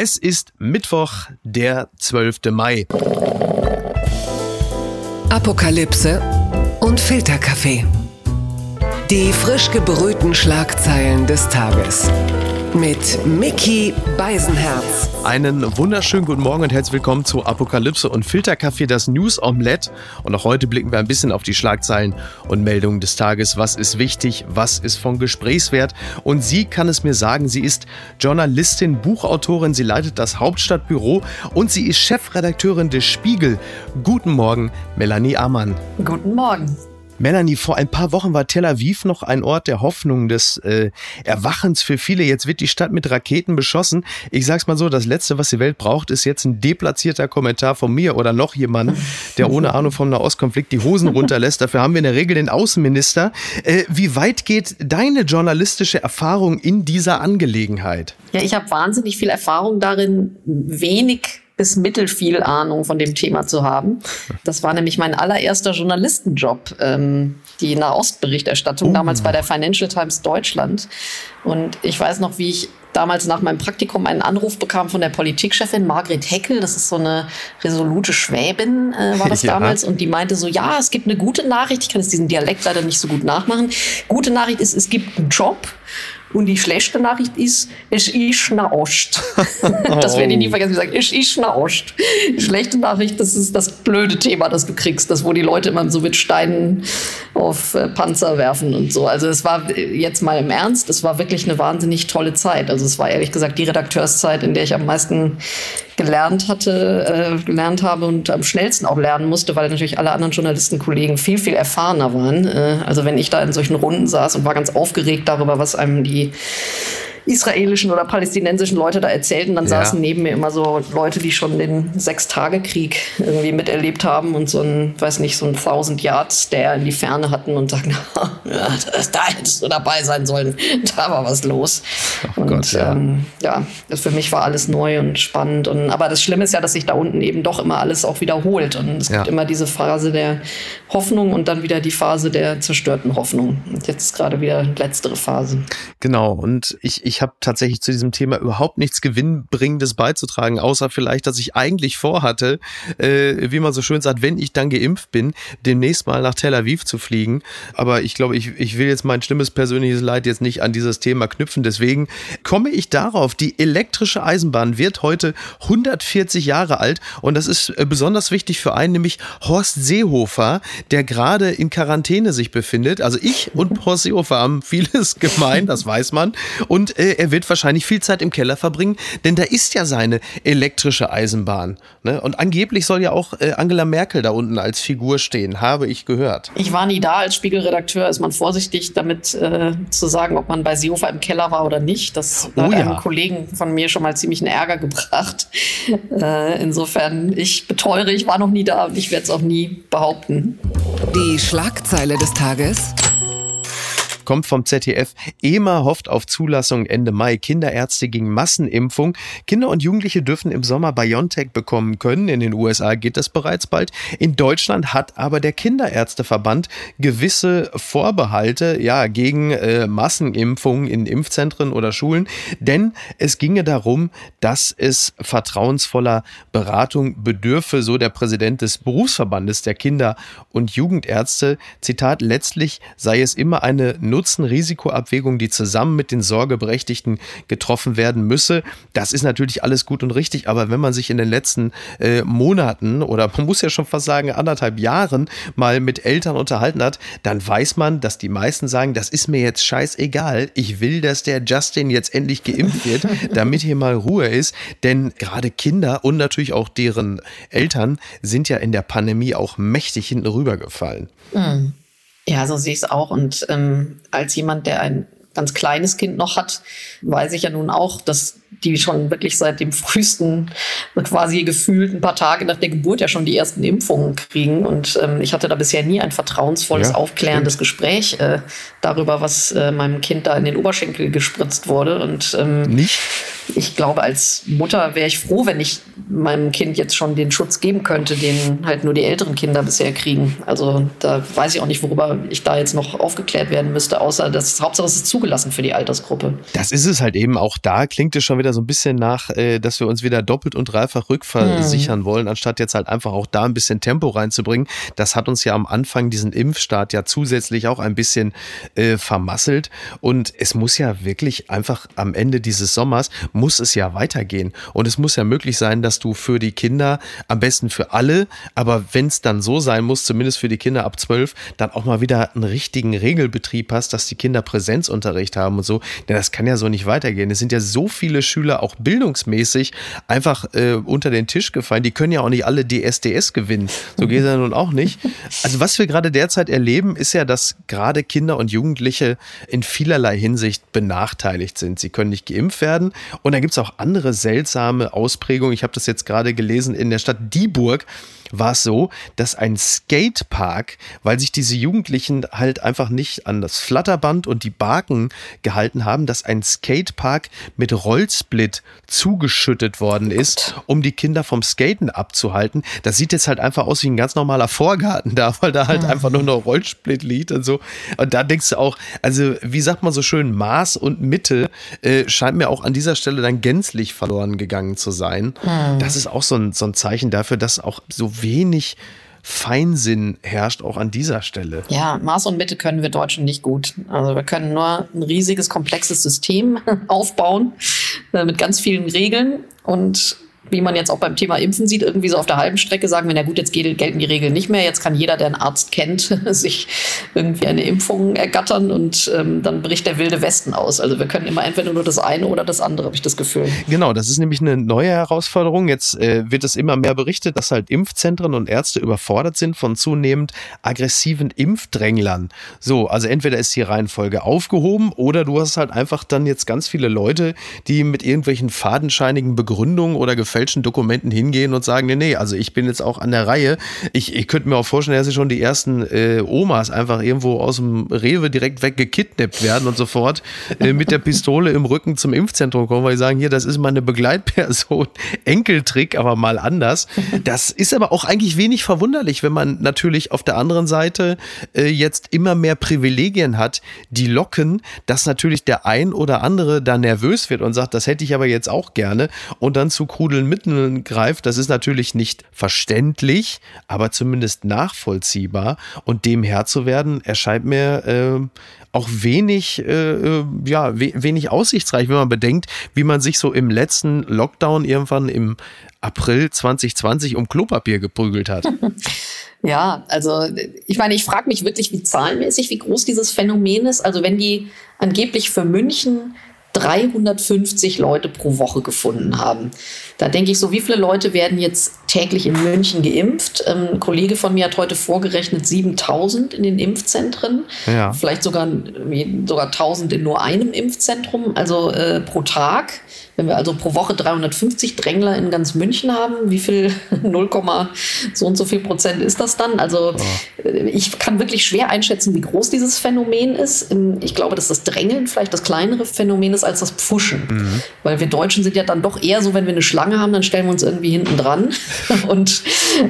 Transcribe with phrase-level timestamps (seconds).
[0.00, 1.12] Es ist Mittwoch,
[1.42, 2.52] der 12.
[2.52, 2.86] Mai.
[5.28, 6.22] Apokalypse
[6.78, 7.84] und Filterkaffee.
[9.10, 12.08] Die frisch gebrühten Schlagzeilen des Tages.
[12.74, 15.08] Mit Mickey Beisenherz.
[15.24, 19.90] Einen wunderschönen guten Morgen und herzlich willkommen zu Apokalypse und Filterkaffee, das News Omelette.
[20.22, 22.14] Und auch heute blicken wir ein bisschen auf die Schlagzeilen
[22.46, 23.56] und Meldungen des Tages.
[23.56, 24.44] Was ist wichtig?
[24.48, 25.94] Was ist von Gesprächswert?
[26.24, 27.48] Und sie kann es mir sagen.
[27.48, 27.86] Sie ist
[28.20, 29.72] Journalistin, Buchautorin.
[29.72, 31.22] Sie leitet das Hauptstadtbüro
[31.54, 33.58] und sie ist Chefredakteurin des Spiegel.
[34.04, 35.74] Guten Morgen, Melanie Amann.
[36.04, 36.76] Guten Morgen.
[37.18, 40.90] Melanie, vor ein paar Wochen war Tel Aviv noch ein Ort der Hoffnung, des äh,
[41.24, 42.22] Erwachens für viele.
[42.22, 44.04] Jetzt wird die Stadt mit Raketen beschossen.
[44.30, 47.74] Ich sag's mal so, das Letzte, was die Welt braucht, ist jetzt ein deplatzierter Kommentar
[47.74, 48.96] von mir oder noch jemand,
[49.36, 51.60] der ohne Ahnung vom Nahostkonflikt die Hosen runterlässt.
[51.60, 53.32] Dafür haben wir in der Regel den Außenminister.
[53.64, 58.14] Äh, wie weit geht deine journalistische Erfahrung in dieser Angelegenheit?
[58.32, 63.46] Ja, ich habe wahnsinnig viel Erfahrung darin, wenig bis mittel viel Ahnung von dem Thema
[63.46, 63.98] zu haben.
[64.44, 68.92] Das war nämlich mein allererster Journalistenjob, ähm, die Nahostberichterstattung, oh.
[68.92, 70.88] damals bei der Financial Times Deutschland.
[71.44, 75.08] Und ich weiß noch, wie ich damals nach meinem Praktikum einen Anruf bekam von der
[75.08, 76.60] Politikchefin Margret Heckel.
[76.60, 77.26] Das ist so eine
[77.62, 79.54] resolute Schwäbin, äh, war das ja.
[79.54, 79.84] damals.
[79.84, 81.82] Und die meinte so, ja, es gibt eine gute Nachricht.
[81.82, 83.70] Ich kann jetzt diesen Dialekt leider nicht so gut nachmachen.
[84.06, 85.68] Gute Nachricht ist, es gibt einen Job.
[86.34, 89.22] Und die schlechte Nachricht ist, es ist nach Ost.
[90.00, 90.72] das werde ich nie vergessen.
[90.72, 91.94] Ich sage, es ist nach Ost.
[92.36, 95.70] Die schlechte Nachricht, das ist das blöde Thema, das du kriegst, das wo die Leute
[95.70, 96.84] immer so mit Steinen
[97.34, 99.06] auf äh, Panzer werfen und so.
[99.06, 102.70] Also es war jetzt mal im Ernst, es war wirklich eine wahnsinnig tolle Zeit.
[102.70, 105.38] Also es war ehrlich gesagt die Redakteurszeit, in der ich am meisten
[105.96, 110.32] gelernt hatte, äh, gelernt habe und am schnellsten auch lernen musste, weil natürlich alle anderen
[110.32, 112.46] Journalistenkollegen viel, viel erfahrener waren.
[112.46, 115.74] Äh, also wenn ich da in solchen Runden saß und war ganz aufgeregt darüber, was
[115.74, 116.38] einem die irgendwie
[117.28, 119.70] israelischen oder palästinensischen Leute da erzählten, dann ja.
[119.70, 124.62] saßen neben mir immer so Leute, die schon den Sechstagekrieg irgendwie miterlebt haben und so
[124.62, 127.90] ein, weiß nicht, so ein Thousand Yards Stare in die Ferne hatten und sagten,
[128.44, 128.68] ja,
[129.12, 130.56] da hättest du dabei sein sollen,
[130.96, 131.82] da war was los.
[132.36, 132.92] Oh und Gott, ja.
[132.92, 135.68] Ähm, ja, für mich war alles neu und spannend.
[135.68, 138.20] Und, aber das Schlimme ist ja, dass sich da unten eben doch immer alles auch
[138.20, 139.18] wiederholt und es ja.
[139.18, 140.40] gibt immer diese Phase der
[140.90, 143.58] Hoffnung und dann wieder die Phase der zerstörten Hoffnung.
[143.70, 145.58] Und jetzt ist gerade wieder letztere Phase.
[146.00, 151.26] Genau, und ich, ich habe tatsächlich zu diesem Thema überhaupt nichts Gewinnbringendes beizutragen, außer vielleicht,
[151.26, 152.60] dass ich eigentlich vorhatte,
[152.98, 155.32] äh, wie man so schön sagt, wenn ich dann geimpft bin,
[155.64, 157.42] demnächst mal nach Tel Aviv zu fliegen.
[157.74, 161.00] Aber ich glaube, ich, ich will jetzt mein schlimmes persönliches Leid jetzt nicht an dieses
[161.00, 161.62] Thema knüpfen.
[161.62, 162.08] Deswegen
[162.42, 167.86] komme ich darauf, die elektrische Eisenbahn wird heute 140 Jahre alt und das ist äh,
[167.86, 173.00] besonders wichtig für einen, nämlich Horst Seehofer, der gerade in Quarantäne sich befindet.
[173.00, 176.32] Also ich und Horst Seehofer haben vieles gemein, das weiß man.
[176.68, 180.20] Und äh, er wird wahrscheinlich viel Zeit im Keller verbringen, denn da ist ja seine
[180.44, 181.78] elektrische Eisenbahn.
[182.02, 182.20] Ne?
[182.20, 186.04] Und angeblich soll ja auch äh, Angela Merkel da unten als Figur stehen, habe ich
[186.04, 186.50] gehört.
[186.54, 190.64] Ich war nie da als Spiegelredakteur, ist man vorsichtig damit äh, zu sagen, ob man
[190.64, 192.16] bei Seehofer im Keller war oder nicht.
[192.16, 192.78] Das oh, hat ja.
[192.78, 195.48] einem Kollegen von mir schon mal ziemlich einen Ärger gebracht.
[196.10, 199.82] Äh, insofern, ich beteure, ich war noch nie da und ich werde es auch nie
[199.90, 200.58] behaupten.
[201.14, 202.94] Die Schlagzeile des Tages
[204.28, 205.14] kommt vom ZDF.
[205.40, 207.38] EMA hofft auf Zulassung Ende Mai.
[207.38, 209.16] Kinderärzte gegen Massenimpfung.
[209.46, 212.28] Kinder und Jugendliche dürfen im Sommer BioNTech bekommen können.
[212.28, 213.90] In den USA geht das bereits bald.
[214.18, 216.68] In Deutschland hat aber der Kinderärzteverband
[216.98, 222.28] gewisse Vorbehalte ja, gegen äh, Massenimpfungen in Impfzentren oder Schulen.
[222.60, 224.10] Denn es ginge darum,
[224.40, 226.22] dass es vertrauensvoller
[226.52, 230.16] Beratung bedürfe, so der Präsident des Berufsverbandes der Kinder-
[230.50, 231.56] und Jugendärzte.
[231.80, 238.64] Zitat, letztlich sei es immer eine Nutzen-Risikoabwägung, die zusammen mit den Sorgeberechtigten getroffen werden müsse.
[238.92, 242.22] Das ist natürlich alles gut und richtig, aber wenn man sich in den letzten äh,
[242.22, 246.98] Monaten oder man muss ja schon fast sagen anderthalb Jahren mal mit Eltern unterhalten hat,
[247.22, 250.50] dann weiß man, dass die meisten sagen, das ist mir jetzt scheißegal.
[250.54, 254.52] Ich will, dass der Justin jetzt endlich geimpft wird, damit hier mal Ruhe ist.
[254.82, 257.20] Denn gerade Kinder und natürlich auch deren
[257.50, 261.08] Eltern sind ja in der Pandemie auch mächtig hinten rübergefallen.
[261.32, 261.72] Mhm.
[262.28, 263.10] Ja, so sehe ich es auch.
[263.10, 266.60] Und ähm, als jemand, der ein ganz kleines Kind noch hat,
[267.00, 270.50] weiß ich ja nun auch, dass die schon wirklich seit dem frühesten,
[271.04, 274.66] quasi gefühlt ein paar Tage nach der Geburt ja schon die ersten Impfungen kriegen.
[274.66, 277.60] Und ähm, ich hatte da bisher nie ein vertrauensvolles, ja, aufklärendes stimmt.
[277.60, 278.40] Gespräch äh,
[278.80, 282.00] darüber, was äh, meinem Kind da in den Oberschenkel gespritzt wurde.
[282.00, 282.98] Und ähm, nicht?
[283.54, 287.60] ich glaube, als Mutter wäre ich froh, wenn ich meinem Kind jetzt schon den Schutz
[287.60, 290.36] geben könnte, den halt nur die älteren Kinder bisher kriegen.
[290.46, 294.30] Also da weiß ich auch nicht, worüber ich da jetzt noch aufgeklärt werden müsste, außer
[294.30, 296.34] dass Hauptsache es ist zugelassen für die Altersgruppe.
[296.52, 297.36] Das ist es halt eben.
[297.36, 300.02] Auch da klingt es schon schon wieder so ein bisschen nach, äh, dass wir uns
[300.02, 302.04] wieder doppelt und dreifach rückversichern mhm.
[302.04, 304.68] wollen, anstatt jetzt halt einfach auch da ein bisschen Tempo reinzubringen.
[304.96, 308.32] Das hat uns ja am Anfang diesen Impfstart ja zusätzlich auch ein bisschen
[308.74, 309.70] äh, vermasselt.
[310.00, 314.52] Und es muss ja wirklich einfach am Ende dieses Sommers, muss es ja weitergehen.
[314.72, 318.28] Und es muss ja möglich sein, dass du für die Kinder, am besten für alle,
[318.54, 321.84] aber wenn es dann so sein muss, zumindest für die Kinder ab zwölf, dann auch
[321.84, 325.80] mal wieder einen richtigen Regelbetrieb hast, dass die Kinder Präsenzunterricht haben und so.
[326.08, 327.30] Denn das kann ja so nicht weitergehen.
[327.30, 329.72] Es sind ja so viele Schüler auch bildungsmäßig
[330.06, 331.82] einfach äh, unter den Tisch gefallen.
[331.82, 333.68] Die können ja auch nicht alle DSDS gewinnen.
[333.96, 335.00] So geht es ja nun auch nicht.
[335.42, 340.18] Also was wir gerade derzeit erleben, ist ja, dass gerade Kinder und Jugendliche in vielerlei
[340.18, 341.78] Hinsicht benachteiligt sind.
[341.78, 342.92] Sie können nicht geimpft werden.
[343.22, 345.52] Und da gibt es auch andere seltsame Ausprägungen.
[345.52, 347.86] Ich habe das jetzt gerade gelesen in der Stadt Dieburg
[348.32, 353.58] war es so, dass ein Skatepark, weil sich diese Jugendlichen halt einfach nicht an das
[353.58, 355.10] Flatterband und die Baken
[355.42, 357.72] gehalten haben, dass ein Skatepark mit
[358.18, 362.62] Rollsplit zugeschüttet worden ist, um die Kinder vom Skaten abzuhalten.
[362.82, 365.82] Das sieht jetzt halt einfach aus wie ein ganz normaler Vorgarten da, weil da halt
[365.82, 365.90] mhm.
[365.90, 367.60] einfach nur noch Rollsplit liegt und so.
[367.96, 371.50] Und da denkst du auch, also wie sagt man so schön, Maß und Mitte
[371.82, 375.34] äh, scheint mir auch an dieser Stelle dann gänzlich verloren gegangen zu sein.
[375.42, 375.78] Mhm.
[375.78, 378.76] Das ist auch so ein, so ein Zeichen dafür, dass auch so wenig
[379.30, 381.62] Feinsinn herrscht auch an dieser Stelle.
[381.68, 383.74] Ja, Maß und Mitte können wir Deutschen nicht gut.
[383.88, 386.58] Also wir können nur ein riesiges, komplexes System
[386.88, 387.52] aufbauen
[388.14, 390.16] äh, mit ganz vielen Regeln und
[390.50, 393.08] wie man jetzt auch beim Thema Impfen sieht, irgendwie so auf der halben Strecke sagen
[393.08, 394.62] wir, na gut, jetzt gelten die Regeln nicht mehr.
[394.62, 396.68] Jetzt kann jeder, der einen Arzt kennt, sich
[397.14, 400.80] irgendwie eine Impfung ergattern und ähm, dann bricht der wilde Westen aus.
[400.80, 403.48] Also wir können immer entweder nur das eine oder das andere, habe ich das Gefühl.
[403.68, 405.68] Genau, das ist nämlich eine neue Herausforderung.
[405.68, 409.76] Jetzt äh, wird es immer mehr berichtet, dass halt Impfzentren und Ärzte überfordert sind von
[409.76, 412.30] zunehmend aggressiven Impfdränglern.
[412.60, 416.68] So, also entweder ist die Reihenfolge aufgehoben oder du hast halt einfach dann jetzt ganz
[416.68, 417.34] viele Leute,
[417.66, 422.36] die mit irgendwelchen fadenscheinigen Begründungen oder Gefälligkeiten gefälschten Dokumenten hingehen und sagen, nee, nee, also
[422.36, 423.58] ich bin jetzt auch an der Reihe.
[423.92, 427.56] Ich, ich könnte mir auch vorstellen, dass schon die ersten äh, Omas einfach irgendwo aus
[427.56, 430.22] dem Rewe direkt weggekidnappt werden und sofort
[430.60, 433.58] äh, mit der Pistole im Rücken zum Impfzentrum kommen, weil sie sagen, hier, das ist
[433.58, 434.86] meine Begleitperson.
[435.24, 436.86] Enkeltrick, aber mal anders.
[437.24, 441.16] Das ist aber auch eigentlich wenig verwunderlich, wenn man natürlich auf der anderen Seite
[441.56, 446.78] äh, jetzt immer mehr Privilegien hat, die locken, dass natürlich der ein oder andere da
[446.78, 449.08] nervös wird und sagt, das hätte ich aber jetzt auch gerne
[449.40, 455.56] und dann zu krudeln Mitteln greift, das ist natürlich nicht verständlich, aber zumindest nachvollziehbar.
[455.84, 458.40] Und dem Herr zu werden, erscheint mir äh,
[458.72, 463.32] auch wenig, äh, äh ja, we wenig aussichtsreich, wenn man bedenkt, wie man sich so
[463.32, 465.36] im letzten Lockdown irgendwann im
[465.80, 468.46] April 2020 um Klopapier geprügelt hat.
[469.42, 470.26] Ja, also
[470.66, 473.80] ich meine, ich frage mich wirklich, wie zahlenmäßig, wie groß dieses Phänomen ist.
[473.82, 474.48] Also wenn die
[474.78, 476.16] angeblich für München
[476.54, 479.50] 350 Leute pro Woche gefunden haben.
[479.98, 483.42] Da denke ich so, wie viele Leute werden jetzt täglich in München geimpft?
[483.48, 487.44] Ähm, ein Kollege von mir hat heute vorgerechnet 7000 in den Impfzentren.
[487.66, 487.92] Ja.
[487.92, 488.46] Vielleicht sogar,
[489.26, 492.80] sogar 1000 in nur einem Impfzentrum, also äh, pro Tag.
[493.16, 496.72] Wenn wir also pro Woche 350 Drängler in ganz München haben, wie viel
[497.02, 497.28] 0,
[498.14, 499.58] so und so viel Prozent ist das dann?
[499.58, 500.48] Also oh.
[500.48, 503.72] ich kann wirklich schwer einschätzen, wie groß dieses Phänomen ist.
[503.72, 507.26] Ähm, ich glaube, dass das Drängeln vielleicht das kleinere Phänomen ist als das Pfuschen.
[507.28, 507.62] Mhm.
[507.82, 510.22] Weil wir Deutschen sind ja dann doch eher so, wenn wir eine Schlange haben, dann
[510.22, 511.50] stellen wir uns irgendwie hinten dran
[512.08, 512.42] und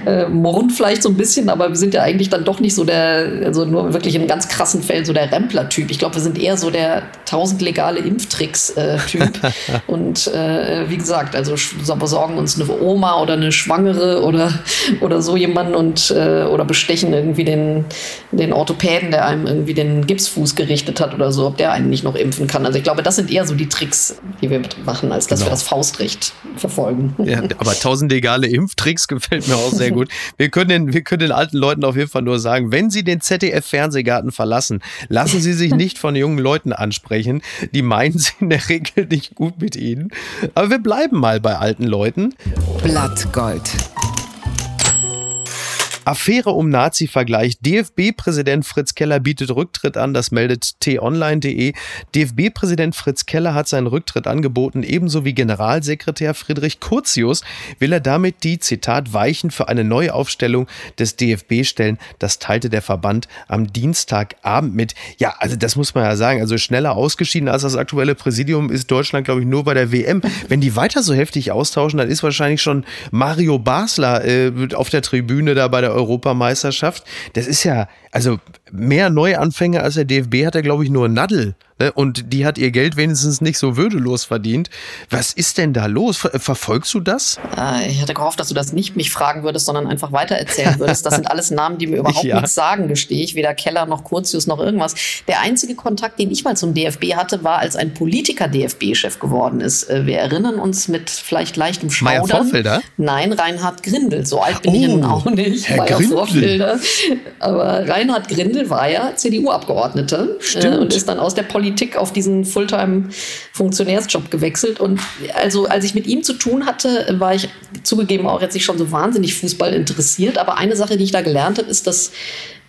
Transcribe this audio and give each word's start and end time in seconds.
äh, 0.06 0.26
murren 0.28 0.70
vielleicht 0.70 1.02
so 1.02 1.08
ein 1.08 1.16
bisschen, 1.16 1.48
aber 1.48 1.68
wir 1.68 1.76
sind 1.76 1.94
ja 1.94 2.02
eigentlich 2.02 2.30
dann 2.30 2.44
doch 2.44 2.60
nicht 2.60 2.74
so 2.74 2.84
der, 2.84 3.42
also 3.44 3.64
nur 3.64 3.92
wirklich 3.92 4.14
in 4.14 4.26
ganz 4.26 4.48
krassen 4.48 4.82
Fällen 4.82 5.04
so 5.04 5.12
der 5.12 5.30
Rempler-Typ. 5.30 5.90
Ich 5.90 5.98
glaube, 5.98 6.16
wir 6.16 6.22
sind 6.22 6.38
eher 6.38 6.56
so 6.56 6.70
der 6.70 7.02
tausend 7.24 7.60
legale 7.62 8.00
Impftricks-Typ. 8.00 9.22
Äh, 9.22 9.80
und 9.86 10.26
äh, 10.28 10.88
wie 10.88 10.96
gesagt, 10.96 11.36
also 11.36 11.54
besorgen 11.96 12.38
uns 12.38 12.60
eine 12.60 12.70
Oma 12.80 13.20
oder 13.20 13.34
eine 13.34 13.52
Schwangere 13.52 14.22
oder, 14.22 14.52
oder 15.00 15.22
so 15.22 15.36
jemanden 15.36 15.74
und 15.74 16.10
äh, 16.10 16.44
oder 16.44 16.64
bestechen 16.64 17.12
irgendwie 17.12 17.44
den, 17.44 17.84
den 18.32 18.52
Orthopäden, 18.52 19.10
der 19.10 19.26
einem 19.26 19.46
irgendwie 19.46 19.74
den 19.74 20.06
Gipsfuß 20.06 20.54
gerichtet 20.54 21.00
hat 21.00 21.14
oder 21.14 21.32
so, 21.32 21.46
ob 21.46 21.56
der 21.56 21.72
einen 21.72 21.90
nicht 21.90 22.04
noch 22.04 22.14
impfen 22.14 22.46
kann. 22.46 22.64
Also 22.64 22.78
ich 22.78 22.84
glaube, 22.84 23.02
das 23.02 23.16
sind 23.16 23.30
eher 23.30 23.46
so 23.46 23.54
die 23.54 23.68
Tricks, 23.68 24.16
die 24.40 24.50
wir 24.50 24.62
machen, 24.84 25.12
als 25.12 25.26
dass 25.26 25.40
genau. 25.40 25.48
wir 25.48 25.52
das 25.52 25.62
Faustrecht 25.62 26.32
verfolgen. 26.56 26.87
Ja, 27.18 27.42
aber 27.58 27.74
tausend 27.74 28.12
legale 28.12 28.46
Impftricks 28.46 29.08
gefällt 29.08 29.48
mir 29.48 29.56
auch 29.56 29.72
sehr 29.72 29.90
gut. 29.90 30.08
Wir 30.36 30.48
können, 30.48 30.68
den, 30.68 30.92
wir 30.92 31.02
können 31.02 31.20
den 31.20 31.32
alten 31.32 31.56
Leuten 31.56 31.84
auf 31.84 31.96
jeden 31.96 32.10
Fall 32.10 32.22
nur 32.22 32.38
sagen, 32.38 32.72
wenn 32.72 32.90
sie 32.90 33.04
den 33.04 33.20
ZDF-Fernsehgarten 33.20 34.32
verlassen, 34.32 34.80
lassen 35.08 35.40
sie 35.40 35.52
sich 35.52 35.74
nicht 35.74 35.98
von 35.98 36.16
jungen 36.16 36.38
Leuten 36.38 36.72
ansprechen. 36.72 37.42
Die 37.72 37.82
meinen 37.82 38.18
sie 38.18 38.32
in 38.40 38.50
der 38.50 38.68
Regel 38.68 39.06
nicht 39.06 39.34
gut 39.34 39.60
mit 39.60 39.76
ihnen. 39.76 40.10
Aber 40.54 40.70
wir 40.70 40.78
bleiben 40.78 41.18
mal 41.18 41.40
bei 41.40 41.56
alten 41.56 41.84
Leuten. 41.84 42.34
Blattgold. 42.82 43.70
Affäre 46.08 46.52
um 46.52 46.70
Nazi-Vergleich. 46.70 47.58
DFB-Präsident 47.60 48.64
Fritz 48.64 48.94
Keller 48.94 49.20
bietet 49.20 49.54
Rücktritt 49.54 49.98
an. 49.98 50.14
Das 50.14 50.30
meldet 50.30 50.80
t-online.de. 50.80 51.74
DFB-Präsident 52.14 52.96
Fritz 52.96 53.26
Keller 53.26 53.52
hat 53.52 53.68
seinen 53.68 53.86
Rücktritt 53.86 54.26
angeboten. 54.26 54.84
Ebenso 54.84 55.26
wie 55.26 55.34
Generalsekretär 55.34 56.32
Friedrich 56.32 56.80
Curtius 56.80 57.42
will 57.78 57.92
er 57.92 58.00
damit 58.00 58.42
die, 58.42 58.58
Zitat, 58.58 59.12
Weichen 59.12 59.50
für 59.50 59.68
eine 59.68 59.84
Neuaufstellung 59.84 60.66
des 60.98 61.16
DFB 61.16 61.64
stellen. 61.64 61.98
Das 62.18 62.38
teilte 62.38 62.70
der 62.70 62.80
Verband 62.80 63.28
am 63.46 63.70
Dienstagabend 63.70 64.74
mit. 64.74 64.94
Ja, 65.18 65.34
also 65.40 65.56
das 65.56 65.76
muss 65.76 65.94
man 65.94 66.04
ja 66.04 66.16
sagen. 66.16 66.40
Also 66.40 66.56
schneller 66.56 66.96
ausgeschieden 66.96 67.50
als 67.50 67.60
das 67.60 67.76
aktuelle 67.76 68.14
Präsidium 68.14 68.70
ist 68.70 68.90
Deutschland, 68.90 69.26
glaube 69.26 69.42
ich, 69.42 69.46
nur 69.46 69.64
bei 69.64 69.74
der 69.74 69.92
WM. 69.92 70.22
Wenn 70.48 70.62
die 70.62 70.74
weiter 70.74 71.02
so 71.02 71.12
heftig 71.12 71.52
austauschen, 71.52 71.98
dann 71.98 72.08
ist 72.08 72.22
wahrscheinlich 72.22 72.62
schon 72.62 72.86
Mario 73.10 73.58
Basler 73.58 74.24
äh, 74.24 74.52
auf 74.72 74.88
der 74.88 75.02
Tribüne 75.02 75.54
da 75.54 75.68
bei 75.68 75.82
der 75.82 75.97
Europameisterschaft. 75.98 77.04
Das 77.34 77.46
ist 77.46 77.64
ja, 77.64 77.88
also 78.10 78.38
mehr 78.70 79.10
Neuanfänger 79.10 79.82
als 79.82 79.94
der 79.94 80.04
DFB 80.04 80.46
hat 80.46 80.54
er, 80.54 80.62
glaube 80.62 80.84
ich, 80.84 80.90
nur 80.90 81.08
Nadel. 81.08 81.54
Ne? 81.78 81.92
Und 81.92 82.32
die 82.32 82.44
hat 82.44 82.58
ihr 82.58 82.70
Geld 82.70 82.96
wenigstens 82.96 83.40
nicht 83.40 83.58
so 83.58 83.76
würdelos 83.76 84.24
verdient. 84.24 84.68
Was 85.10 85.32
ist 85.32 85.58
denn 85.58 85.72
da 85.72 85.86
los? 85.86 86.18
Ver 86.18 86.38
verfolgst 86.38 86.92
du 86.94 87.00
das? 87.00 87.38
Äh, 87.56 87.88
ich 87.90 88.00
hatte 88.02 88.14
gehofft, 88.14 88.40
dass 88.40 88.48
du 88.48 88.54
das 88.54 88.72
nicht 88.72 88.96
mich 88.96 89.10
fragen 89.10 89.42
würdest, 89.42 89.66
sondern 89.66 89.86
einfach 89.86 90.12
weitererzählen 90.12 90.78
würdest. 90.78 91.06
Das 91.06 91.14
sind 91.14 91.30
alles 91.30 91.50
Namen, 91.50 91.78
die 91.78 91.86
mir 91.86 91.98
überhaupt 91.98 92.24
ja. 92.24 92.36
nichts 92.36 92.54
sagen, 92.54 92.88
gestehe 92.88 93.22
ich. 93.22 93.34
Weder 93.34 93.54
Keller 93.54 93.86
noch 93.86 94.04
Kurzius 94.04 94.46
noch 94.46 94.58
irgendwas. 94.58 94.94
Der 95.28 95.40
einzige 95.40 95.74
Kontakt, 95.74 96.18
den 96.18 96.30
ich 96.30 96.44
mal 96.44 96.56
zum 96.56 96.74
DFB 96.74 97.14
hatte, 97.14 97.44
war, 97.44 97.58
als 97.58 97.76
ein 97.76 97.94
Politiker 97.94 98.48
DFB-Chef 98.48 99.18
geworden 99.18 99.60
ist. 99.60 99.88
Äh, 99.88 100.06
wir 100.06 100.18
erinnern 100.18 100.56
uns 100.56 100.88
mit 100.88 101.10
vielleicht 101.10 101.56
leichtem 101.56 101.90
Schaudern. 101.90 102.22
Meier 102.22 102.26
Vorfelder? 102.26 102.82
Nein, 102.96 103.32
Reinhard 103.32 103.82
Grindel. 103.82 104.26
So 104.26 104.40
alt 104.40 104.62
bin 104.62 104.72
oh, 104.72 104.76
ich 104.76 104.88
nun 104.88 105.04
auch 105.04 105.24
nicht. 105.26 105.68
Herr 105.68 105.76
Meier 105.78 106.00
Vorfelder. 106.00 106.78
Aber 107.38 107.88
Reinhard 107.88 107.97
Grindel 108.28 108.70
war 108.70 108.88
ja 108.88 109.14
CDU-Abgeordneter 109.14 110.28
äh, 110.54 110.76
und 110.76 110.94
ist 110.94 111.08
dann 111.08 111.18
aus 111.18 111.34
der 111.34 111.42
Politik 111.42 111.68
Politik 111.78 111.96
auf 111.96 112.12
diesen 112.12 112.44
Fulltime-Funktionärsjob 112.44 114.30
gewechselt. 114.30 114.80
Und 114.80 115.00
also, 115.34 115.66
als 115.66 115.84
ich 115.84 115.94
mit 115.94 116.06
ihm 116.06 116.22
zu 116.22 116.34
tun 116.34 116.66
hatte, 116.66 117.14
war 117.18 117.34
ich 117.34 117.48
zugegeben 117.82 118.26
auch 118.26 118.40
jetzt 118.40 118.54
nicht 118.54 118.64
schon 118.64 118.78
so 118.78 118.90
wahnsinnig 118.90 119.34
Fußball 119.34 119.72
interessiert. 119.72 120.38
Aber 120.38 120.58
eine 120.58 120.76
Sache, 120.76 120.96
die 120.96 121.04
ich 121.04 121.12
da 121.12 121.20
gelernt 121.20 121.58
habe, 121.58 121.68
ist, 121.68 121.86
dass 121.86 122.12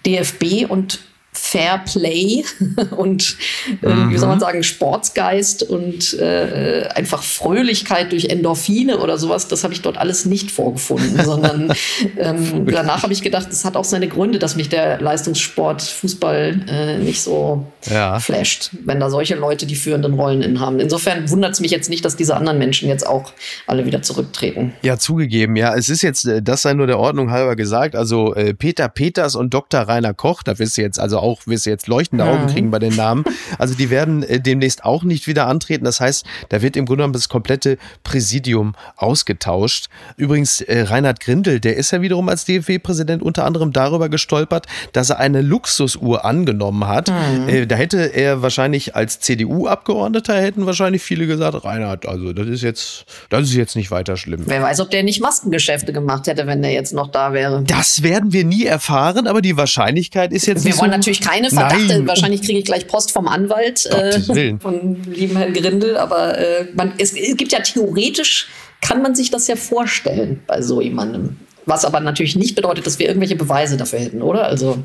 DFB 0.05 0.69
und 0.69 0.99
Fair 1.41 1.79
Play 1.79 2.43
und 2.97 3.37
äh, 3.81 3.87
mhm. 3.87 4.11
wie 4.11 4.17
soll 4.17 4.27
man 4.27 4.37
mhm. 4.37 4.41
sagen, 4.41 4.63
Sportsgeist 4.63 5.63
und 5.63 6.13
äh, 6.19 6.87
einfach 6.93 7.23
Fröhlichkeit 7.23 8.11
durch 8.11 8.25
Endorphine 8.25 8.99
oder 8.99 9.17
sowas, 9.17 9.47
das 9.47 9.63
habe 9.63 9.73
ich 9.73 9.81
dort 9.81 9.97
alles 9.97 10.25
nicht 10.25 10.51
vorgefunden, 10.51 11.19
sondern 11.25 11.73
ähm, 12.17 12.67
danach 12.67 13.03
habe 13.03 13.13
ich 13.13 13.21
gedacht, 13.21 13.47
das 13.49 13.63
hat 13.63 13.77
auch 13.77 13.85
seine 13.85 14.09
Gründe, 14.09 14.37
dass 14.37 14.55
mich 14.57 14.69
der 14.69 14.99
Leistungssport 15.01 15.81
Fußball 15.81 16.65
äh, 16.67 16.97
nicht 16.97 17.21
so 17.21 17.65
ja. 17.89 18.19
flasht, 18.19 18.71
wenn 18.83 18.99
da 18.99 19.09
solche 19.09 19.35
Leute 19.35 19.65
die 19.65 19.75
führenden 19.75 20.15
Rollen 20.15 20.41
inhaben. 20.41 20.79
Insofern 20.79 21.29
wundert 21.29 21.53
es 21.53 21.61
mich 21.61 21.71
jetzt 21.71 21.89
nicht, 21.89 22.03
dass 22.03 22.17
diese 22.17 22.35
anderen 22.35 22.57
Menschen 22.59 22.89
jetzt 22.89 23.07
auch 23.07 23.31
alle 23.65 23.85
wieder 23.85 24.01
zurücktreten. 24.01 24.73
Ja, 24.81 24.97
zugegeben, 24.97 25.55
ja, 25.55 25.73
es 25.73 25.89
ist 25.89 26.01
jetzt, 26.01 26.25
äh, 26.25 26.43
das 26.43 26.63
sei 26.63 26.73
nur 26.73 26.85
der 26.85 26.99
Ordnung 26.99 27.31
halber 27.31 27.55
gesagt, 27.55 27.95
also 27.95 28.35
äh, 28.35 28.53
Peter 28.53 28.89
Peters 28.89 29.35
und 29.35 29.53
Dr. 29.53 29.81
Rainer 29.81 30.13
Koch, 30.13 30.43
da 30.43 30.59
wisst 30.59 30.77
ihr 30.77 30.83
jetzt 30.83 30.99
also 30.99 31.17
auch, 31.19 31.28
wirst 31.45 31.65
du 31.65 31.69
jetzt 31.69 31.87
leuchtende 31.87 32.25
Augen 32.25 32.47
kriegen 32.47 32.71
bei 32.71 32.79
den 32.79 32.95
Namen. 32.95 33.23
Also 33.57 33.75
die 33.75 33.89
werden 33.89 34.23
äh, 34.23 34.39
demnächst 34.39 34.83
auch 34.83 35.03
nicht 35.03 35.27
wieder 35.27 35.47
antreten. 35.47 35.85
Das 35.85 35.99
heißt, 35.99 36.25
da 36.49 36.61
wird 36.61 36.75
im 36.75 36.85
Grunde 36.85 37.01
genommen 37.01 37.13
das 37.13 37.29
komplette 37.29 37.77
Präsidium 38.03 38.75
ausgetauscht. 38.95 39.89
Übrigens, 40.17 40.61
äh, 40.61 40.81
Reinhard 40.81 41.19
Grindel, 41.19 41.59
der 41.59 41.77
ist 41.77 41.91
ja 41.91 42.01
wiederum 42.01 42.29
als 42.29 42.45
DFW-Präsident 42.45 43.21
unter 43.21 43.45
anderem 43.45 43.73
darüber 43.73 44.09
gestolpert, 44.09 44.67
dass 44.93 45.09
er 45.09 45.19
eine 45.19 45.41
Luxusuhr 45.41 46.25
angenommen 46.25 46.87
hat. 46.87 47.09
Mhm. 47.09 47.49
Äh, 47.49 47.65
da 47.65 47.75
hätte 47.75 47.99
er 47.99 48.41
wahrscheinlich 48.41 48.95
als 48.95 49.19
CDU-Abgeordneter 49.19 50.39
hätten 50.39 50.65
wahrscheinlich 50.65 51.01
viele 51.01 51.27
gesagt, 51.27 51.63
Reinhard, 51.63 52.05
also 52.05 52.33
das 52.33 52.47
ist 52.47 52.61
jetzt, 52.61 53.05
das 53.29 53.43
ist 53.43 53.53
jetzt 53.53 53.75
nicht 53.75 53.91
weiter 53.91 54.17
schlimm. 54.17 54.43
Wer 54.45 54.61
weiß, 54.61 54.79
ob 54.81 54.89
der 54.89 55.03
nicht 55.03 55.21
Maskengeschäfte 55.21 55.93
gemacht 55.93 56.27
hätte, 56.27 56.47
wenn 56.47 56.61
der 56.61 56.71
jetzt 56.71 56.93
noch 56.93 57.07
da 57.07 57.33
wäre. 57.33 57.63
Das 57.63 58.03
werden 58.03 58.33
wir 58.33 58.45
nie 58.45 58.65
erfahren, 58.65 59.27
aber 59.27 59.41
die 59.41 59.57
Wahrscheinlichkeit 59.57 60.31
ist 60.31 60.45
jetzt. 60.45 60.65
Wir 60.65 60.77
wollen 60.77 60.91
so 60.91 60.95
natürlich 61.09 61.21
keine 61.21 61.49
Verdachte. 61.49 61.87
Nein. 61.87 62.07
Wahrscheinlich 62.07 62.41
kriege 62.41 62.59
ich 62.59 62.65
gleich 62.65 62.87
Post 62.87 63.11
vom 63.11 63.27
Anwalt 63.27 63.85
äh, 63.87 64.57
von 64.59 65.03
lieben 65.03 65.37
Herrn 65.37 65.53
Grindel, 65.53 65.97
aber 65.97 66.37
äh, 66.37 66.65
man, 66.73 66.93
es, 66.97 67.13
es 67.13 67.37
gibt 67.37 67.51
ja 67.51 67.59
theoretisch 67.59 68.47
kann 68.81 69.01
man 69.01 69.13
sich 69.13 69.29
das 69.29 69.47
ja 69.47 69.57
vorstellen 69.57 70.41
bei 70.47 70.61
so 70.61 70.79
jemandem. 70.79 71.35
Was 71.65 71.83
aber 71.83 71.99
natürlich 71.99 72.37
nicht 72.37 72.55
bedeutet, 72.55 72.87
dass 72.87 72.97
wir 72.97 73.07
irgendwelche 73.07 73.35
Beweise 73.35 73.75
dafür 73.75 73.99
hätten, 73.99 74.21
oder? 74.21 74.45
Also, 74.45 74.77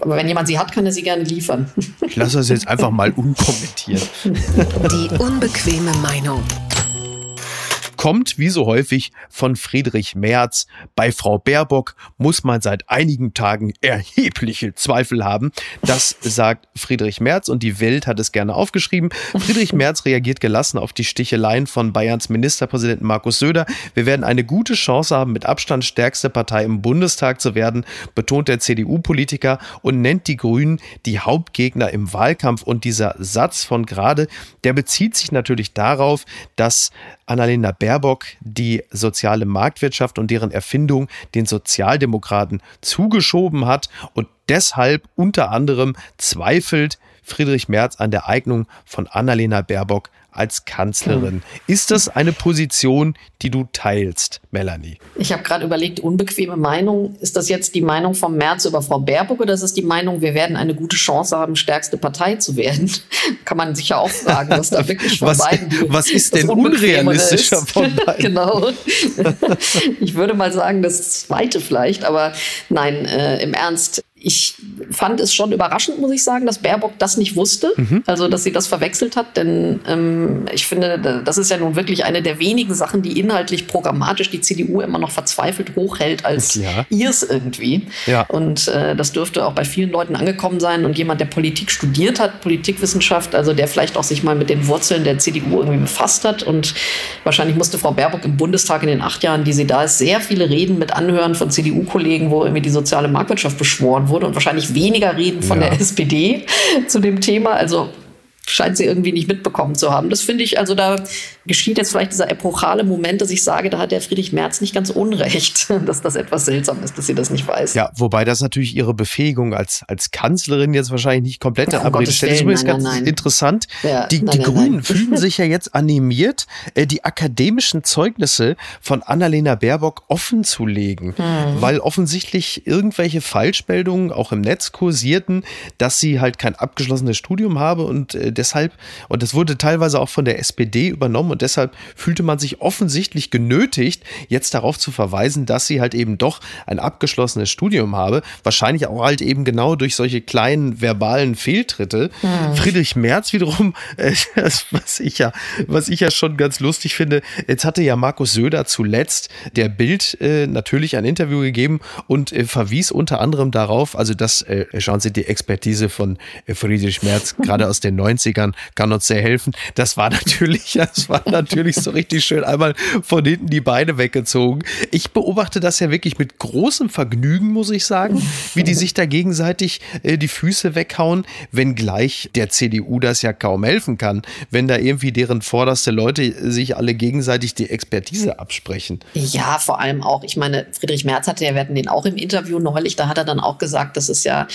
aber 0.00 0.16
wenn 0.16 0.26
jemand 0.26 0.48
sie 0.48 0.58
hat, 0.58 0.72
kann 0.72 0.86
er 0.86 0.92
sie 0.92 1.02
gerne 1.02 1.22
liefern. 1.22 1.70
Ich 2.06 2.16
lasse 2.16 2.38
das 2.38 2.48
jetzt 2.48 2.66
einfach 2.66 2.90
mal 2.90 3.12
unkommentiert. 3.12 4.02
Die 4.24 5.18
unbequeme 5.18 5.92
Meinung 5.98 6.42
kommt 7.96 8.38
wie 8.38 8.48
so 8.48 8.66
häufig 8.66 9.12
von 9.28 9.56
Friedrich 9.56 10.14
Merz. 10.14 10.66
Bei 10.94 11.12
Frau 11.12 11.38
Baerbock 11.38 11.96
muss 12.18 12.44
man 12.44 12.60
seit 12.60 12.88
einigen 12.88 13.34
Tagen 13.34 13.72
erhebliche 13.80 14.74
Zweifel 14.74 15.24
haben. 15.24 15.52
Das 15.82 16.16
sagt 16.20 16.68
Friedrich 16.76 17.20
Merz 17.20 17.48
und 17.48 17.62
die 17.62 17.80
Welt 17.80 18.06
hat 18.06 18.20
es 18.20 18.32
gerne 18.32 18.54
aufgeschrieben. 18.54 19.10
Friedrich 19.32 19.72
Merz 19.72 20.04
reagiert 20.04 20.40
gelassen 20.40 20.78
auf 20.78 20.92
die 20.92 21.04
Sticheleien 21.04 21.66
von 21.66 21.92
Bayerns 21.92 22.28
Ministerpräsidenten 22.28 23.06
Markus 23.06 23.38
Söder. 23.38 23.66
Wir 23.94 24.06
werden 24.06 24.24
eine 24.24 24.44
gute 24.44 24.74
Chance 24.74 25.16
haben, 25.16 25.32
mit 25.32 25.46
Abstand 25.46 25.84
stärkste 25.84 26.30
Partei 26.30 26.64
im 26.64 26.82
Bundestag 26.82 27.40
zu 27.40 27.54
werden, 27.54 27.84
betont 28.14 28.48
der 28.48 28.60
CDU-Politiker 28.60 29.58
und 29.82 30.00
nennt 30.00 30.26
die 30.26 30.36
Grünen 30.36 30.80
die 31.04 31.20
Hauptgegner 31.20 31.90
im 31.90 32.12
Wahlkampf. 32.12 32.62
Und 32.62 32.84
dieser 32.84 33.14
Satz 33.18 33.64
von 33.64 33.86
gerade, 33.86 34.28
der 34.64 34.72
bezieht 34.72 35.16
sich 35.16 35.32
natürlich 35.32 35.72
darauf, 35.72 36.24
dass 36.56 36.90
Annalena 37.26 37.72
Baerbock 37.72 38.24
die 38.40 38.82
soziale 38.90 39.44
Marktwirtschaft 39.44 40.18
und 40.18 40.30
deren 40.30 40.52
Erfindung 40.52 41.08
den 41.34 41.46
Sozialdemokraten 41.46 42.62
zugeschoben 42.80 43.66
hat 43.66 43.88
und 44.14 44.28
deshalb 44.48 45.08
unter 45.16 45.50
anderem 45.50 45.96
zweifelt 46.16 46.98
Friedrich 47.22 47.68
Merz 47.68 47.96
an 47.96 48.12
der 48.12 48.28
Eignung 48.28 48.66
von 48.84 49.08
Annalena 49.08 49.62
Baerbock 49.62 50.10
als 50.36 50.64
Kanzlerin. 50.64 51.42
Ist 51.66 51.90
das 51.90 52.08
eine 52.08 52.32
Position, 52.32 53.14
die 53.42 53.50
du 53.50 53.66
teilst, 53.72 54.40
Melanie? 54.50 54.98
Ich 55.16 55.32
habe 55.32 55.42
gerade 55.42 55.64
überlegt, 55.64 56.00
unbequeme 56.00 56.56
Meinung. 56.56 57.16
Ist 57.20 57.36
das 57.36 57.48
jetzt 57.48 57.74
die 57.74 57.80
Meinung 57.80 58.14
vom 58.14 58.36
März 58.36 58.64
über 58.64 58.82
Frau 58.82 58.98
Baerbock 58.98 59.40
oder 59.40 59.54
ist 59.54 59.62
es 59.62 59.74
die 59.74 59.82
Meinung, 59.82 60.20
wir 60.20 60.34
werden 60.34 60.56
eine 60.56 60.74
gute 60.74 60.96
Chance 60.96 61.36
haben, 61.36 61.56
stärkste 61.56 61.96
Partei 61.96 62.36
zu 62.36 62.56
werden? 62.56 62.90
Kann 63.44 63.56
man 63.56 63.74
sich 63.74 63.88
ja 63.90 63.98
auch 63.98 64.10
fragen, 64.10 64.50
was 64.50 64.70
da 64.70 64.86
wirklich 64.86 65.18
von 65.18 65.28
was, 65.28 65.38
beiden 65.38 65.68
die, 65.68 65.92
Was 65.92 66.10
ist 66.10 66.34
denn 66.34 66.48
unrealistischer 66.48 67.58
ist. 67.58 67.72
von 67.72 67.94
beiden? 68.04 68.18
genau. 68.22 68.70
Ich 70.00 70.14
würde 70.14 70.34
mal 70.34 70.52
sagen, 70.52 70.82
das 70.82 71.20
zweite 71.20 71.60
vielleicht, 71.60 72.04
aber 72.04 72.32
nein, 72.68 73.04
äh, 73.04 73.42
im 73.42 73.54
Ernst 73.54 74.02
ich 74.18 74.54
fand 74.90 75.20
es 75.20 75.34
schon 75.34 75.52
überraschend, 75.52 76.00
muss 76.00 76.10
ich 76.10 76.24
sagen, 76.24 76.46
dass 76.46 76.58
Baerbock 76.58 76.98
das 76.98 77.18
nicht 77.18 77.36
wusste, 77.36 77.72
mhm. 77.76 78.02
also 78.06 78.28
dass 78.28 78.44
sie 78.44 78.52
das 78.52 78.66
verwechselt 78.66 79.14
hat, 79.14 79.36
denn 79.36 79.80
ähm, 79.86 80.46
ich 80.52 80.66
finde, 80.66 81.22
das 81.24 81.36
ist 81.36 81.50
ja 81.50 81.58
nun 81.58 81.76
wirklich 81.76 82.06
eine 82.06 82.22
der 82.22 82.38
wenigen 82.38 82.74
Sachen, 82.74 83.02
die 83.02 83.20
inhaltlich 83.20 83.66
programmatisch 83.66 84.30
die 84.30 84.40
CDU 84.40 84.80
immer 84.80 84.98
noch 84.98 85.10
verzweifelt 85.10 85.76
hochhält 85.76 86.24
als 86.24 86.54
ja. 86.54 86.86
ihrs 86.88 87.22
irgendwie. 87.24 87.86
Ja. 88.06 88.22
Und 88.22 88.68
äh, 88.68 88.96
das 88.96 89.12
dürfte 89.12 89.44
auch 89.44 89.52
bei 89.52 89.66
vielen 89.66 89.90
Leuten 89.90 90.16
angekommen 90.16 90.60
sein 90.60 90.86
und 90.86 90.96
jemand, 90.96 91.20
der 91.20 91.26
Politik 91.26 91.70
studiert 91.70 92.18
hat, 92.18 92.40
Politikwissenschaft, 92.40 93.34
also 93.34 93.52
der 93.52 93.68
vielleicht 93.68 93.98
auch 93.98 94.04
sich 94.04 94.22
mal 94.22 94.34
mit 94.34 94.48
den 94.48 94.66
Wurzeln 94.66 95.04
der 95.04 95.18
CDU 95.18 95.58
irgendwie 95.58 95.80
befasst 95.80 96.24
hat 96.24 96.42
und 96.42 96.74
wahrscheinlich 97.22 97.56
musste 97.56 97.76
Frau 97.76 97.92
Baerbock 97.92 98.24
im 98.24 98.38
Bundestag 98.38 98.82
in 98.82 98.88
den 98.88 99.02
acht 99.02 99.22
Jahren, 99.22 99.44
die 99.44 99.52
sie 99.52 99.66
da 99.66 99.84
ist, 99.84 99.98
sehr 99.98 100.20
viele 100.20 100.48
Reden 100.48 100.78
mit 100.78 100.94
anhören 100.94 101.34
von 101.34 101.50
CDU-Kollegen, 101.50 102.30
wo 102.30 102.44
irgendwie 102.44 102.62
die 102.62 102.70
soziale 102.70 103.08
Marktwirtschaft 103.08 103.58
beschworen 103.58 104.05
wurde 104.08 104.26
und 104.26 104.34
wahrscheinlich 104.34 104.74
weniger 104.74 105.16
reden 105.16 105.42
von 105.42 105.60
ja. 105.60 105.68
der 105.68 105.80
SPD 105.80 106.46
zu 106.86 107.00
dem 107.00 107.20
Thema. 107.20 107.52
Also 107.52 107.90
scheint 108.46 108.76
sie 108.76 108.84
irgendwie 108.84 109.12
nicht 109.12 109.28
mitbekommen 109.28 109.74
zu 109.74 109.90
haben. 109.90 110.10
Das 110.10 110.22
finde 110.22 110.44
ich, 110.44 110.58
also 110.58 110.74
da 110.74 110.96
geschieht 111.46 111.78
jetzt 111.78 111.90
vielleicht 111.90 112.12
dieser 112.12 112.30
epochale 112.30 112.84
Moment, 112.84 113.20
dass 113.20 113.30
ich 113.30 113.42
sage, 113.42 113.70
da 113.70 113.78
hat 113.78 113.92
der 113.92 114.00
Friedrich 114.00 114.32
Merz 114.32 114.60
nicht 114.60 114.74
ganz 114.74 114.90
unrecht, 114.90 115.68
dass 115.86 116.00
das 116.00 116.16
etwas 116.16 116.44
seltsam 116.44 116.82
ist, 116.82 116.98
dass 116.98 117.06
sie 117.06 117.14
das 117.14 117.30
nicht 117.30 117.46
weiß. 117.46 117.74
Ja, 117.74 117.90
wobei 117.94 118.24
das 118.24 118.40
natürlich 118.40 118.76
ihre 118.76 118.94
Befähigung 118.94 119.54
als, 119.54 119.84
als 119.88 120.10
Kanzlerin 120.10 120.74
jetzt 120.74 120.90
wahrscheinlich 120.90 121.22
nicht 121.22 121.40
komplett 121.40 121.72
ja, 121.72 121.82
abrede 121.82 122.10
stellt. 122.10 122.32
Das 122.32 122.38
ist 122.38 122.42
übrigens 122.42 122.64
ganz 122.64 122.84
nein. 122.84 123.04
interessant. 123.04 123.66
Ja, 123.82 124.06
die, 124.06 124.22
nein, 124.22 124.36
die 124.36 124.42
Grünen 124.42 124.82
fühlen 124.82 125.16
sich 125.16 125.38
ja 125.38 125.44
jetzt 125.44 125.74
animiert, 125.74 126.46
äh, 126.74 126.86
die 126.86 127.04
akademischen 127.04 127.84
Zeugnisse 127.84 128.56
von 128.80 129.02
Annalena 129.02 129.54
Baerbock 129.54 130.04
offen 130.08 130.44
zu 130.44 130.66
legen, 130.66 131.14
hm. 131.16 131.60
weil 131.60 131.78
offensichtlich 131.78 132.66
irgendwelche 132.66 133.20
Falschmeldungen 133.20 134.12
auch 134.12 134.32
im 134.32 134.40
Netz 134.40 134.72
kursierten, 134.72 135.44
dass 135.78 136.00
sie 136.00 136.20
halt 136.20 136.38
kein 136.38 136.54
abgeschlossenes 136.54 137.16
Studium 137.16 137.58
habe 137.58 137.84
und 137.84 138.14
äh, 138.14 138.32
deshalb, 138.32 138.72
und 139.08 139.22
das 139.22 139.34
wurde 139.34 139.58
teilweise 139.58 140.00
auch 140.00 140.08
von 140.08 140.24
der 140.24 140.38
SPD 140.38 140.88
übernommen 140.88 141.35
und 141.36 141.42
deshalb 141.42 141.76
fühlte 141.94 142.22
man 142.22 142.38
sich 142.38 142.60
offensichtlich 142.60 143.30
genötigt, 143.30 144.02
jetzt 144.28 144.54
darauf 144.54 144.78
zu 144.78 144.90
verweisen, 144.90 145.46
dass 145.46 145.66
sie 145.66 145.80
halt 145.80 145.94
eben 145.94 146.18
doch 146.18 146.40
ein 146.66 146.78
abgeschlossenes 146.78 147.50
Studium 147.50 147.96
habe. 147.96 148.22
Wahrscheinlich 148.42 148.86
auch 148.86 149.02
halt 149.02 149.22
eben 149.22 149.44
genau 149.44 149.76
durch 149.76 149.96
solche 149.96 150.20
kleinen 150.20 150.80
verbalen 150.80 151.34
Fehltritte. 151.34 152.10
Hm. 152.20 152.56
Friedrich 152.56 152.96
Merz 152.96 153.32
wiederum, 153.32 153.74
äh, 153.96 154.12
was 154.70 155.00
ich 155.00 155.18
ja, 155.18 155.32
was 155.66 155.88
ich 155.88 156.00
ja 156.00 156.10
schon 156.10 156.36
ganz 156.36 156.60
lustig 156.60 156.94
finde, 156.94 157.22
jetzt 157.48 157.64
hatte 157.64 157.82
ja 157.82 157.96
Markus 157.96 158.32
Söder 158.32 158.64
zuletzt 158.64 159.30
der 159.52 159.68
Bild 159.68 160.16
äh, 160.20 160.46
natürlich 160.46 160.96
ein 160.96 161.04
Interview 161.04 161.40
gegeben 161.40 161.80
und 162.06 162.32
äh, 162.32 162.44
verwies 162.44 162.90
unter 162.90 163.20
anderem 163.20 163.50
darauf, 163.50 163.96
also 163.96 164.14
das, 164.14 164.42
äh, 164.42 164.66
schauen 164.78 165.00
Sie 165.00 165.12
die 165.12 165.26
Expertise 165.26 165.88
von 165.88 166.18
äh, 166.46 166.54
Friedrich 166.54 167.02
Merz 167.02 167.36
gerade 167.42 167.68
aus 167.68 167.80
den 167.80 167.96
90 167.96 168.16
90ern 168.16 168.52
kann 168.74 168.92
uns 168.92 169.06
sehr 169.06 169.22
helfen. 169.22 169.52
Das 169.74 169.96
war 169.96 170.10
natürlich, 170.10 170.72
das 170.74 171.08
war 171.08 171.25
natürlich 171.30 171.76
so 171.76 171.90
richtig 171.90 172.24
schön 172.24 172.44
einmal 172.44 172.74
von 173.02 173.24
hinten 173.24 173.48
die 173.48 173.60
Beine 173.60 173.98
weggezogen. 173.98 174.62
Ich 174.90 175.10
beobachte 175.10 175.60
das 175.60 175.80
ja 175.80 175.90
wirklich 175.90 176.18
mit 176.18 176.38
großem 176.38 176.88
Vergnügen, 176.88 177.52
muss 177.52 177.70
ich 177.70 177.84
sagen, 177.84 178.22
wie 178.54 178.64
die 178.64 178.74
sich 178.74 178.94
da 178.94 179.06
gegenseitig 179.06 179.80
äh, 180.02 180.18
die 180.18 180.28
Füße 180.28 180.74
weghauen, 180.74 181.26
wenngleich 181.52 182.30
der 182.34 182.50
CDU 182.50 183.00
das 183.00 183.22
ja 183.22 183.32
kaum 183.32 183.64
helfen 183.64 183.98
kann, 183.98 184.22
wenn 184.50 184.68
da 184.68 184.76
irgendwie 184.76 185.12
deren 185.12 185.42
vorderste 185.42 185.90
Leute 185.90 186.50
sich 186.50 186.76
alle 186.76 186.94
gegenseitig 186.94 187.54
die 187.54 187.70
Expertise 187.70 188.38
absprechen. 188.38 189.00
Ja, 189.14 189.58
vor 189.58 189.80
allem 189.80 190.02
auch, 190.02 190.22
ich 190.22 190.36
meine, 190.36 190.66
Friedrich 190.72 191.04
Merz 191.04 191.26
hatte 191.26 191.44
ja, 191.44 191.54
wir 191.54 191.60
hatten 191.60 191.74
den 191.74 191.88
auch 191.88 192.06
im 192.06 192.16
Interview 192.16 192.58
neulich, 192.58 192.96
da 192.96 193.08
hat 193.08 193.18
er 193.18 193.24
dann 193.24 193.40
auch 193.40 193.58
gesagt, 193.58 193.96
dass 193.96 194.08
es 194.08 194.24
ja 194.24 194.46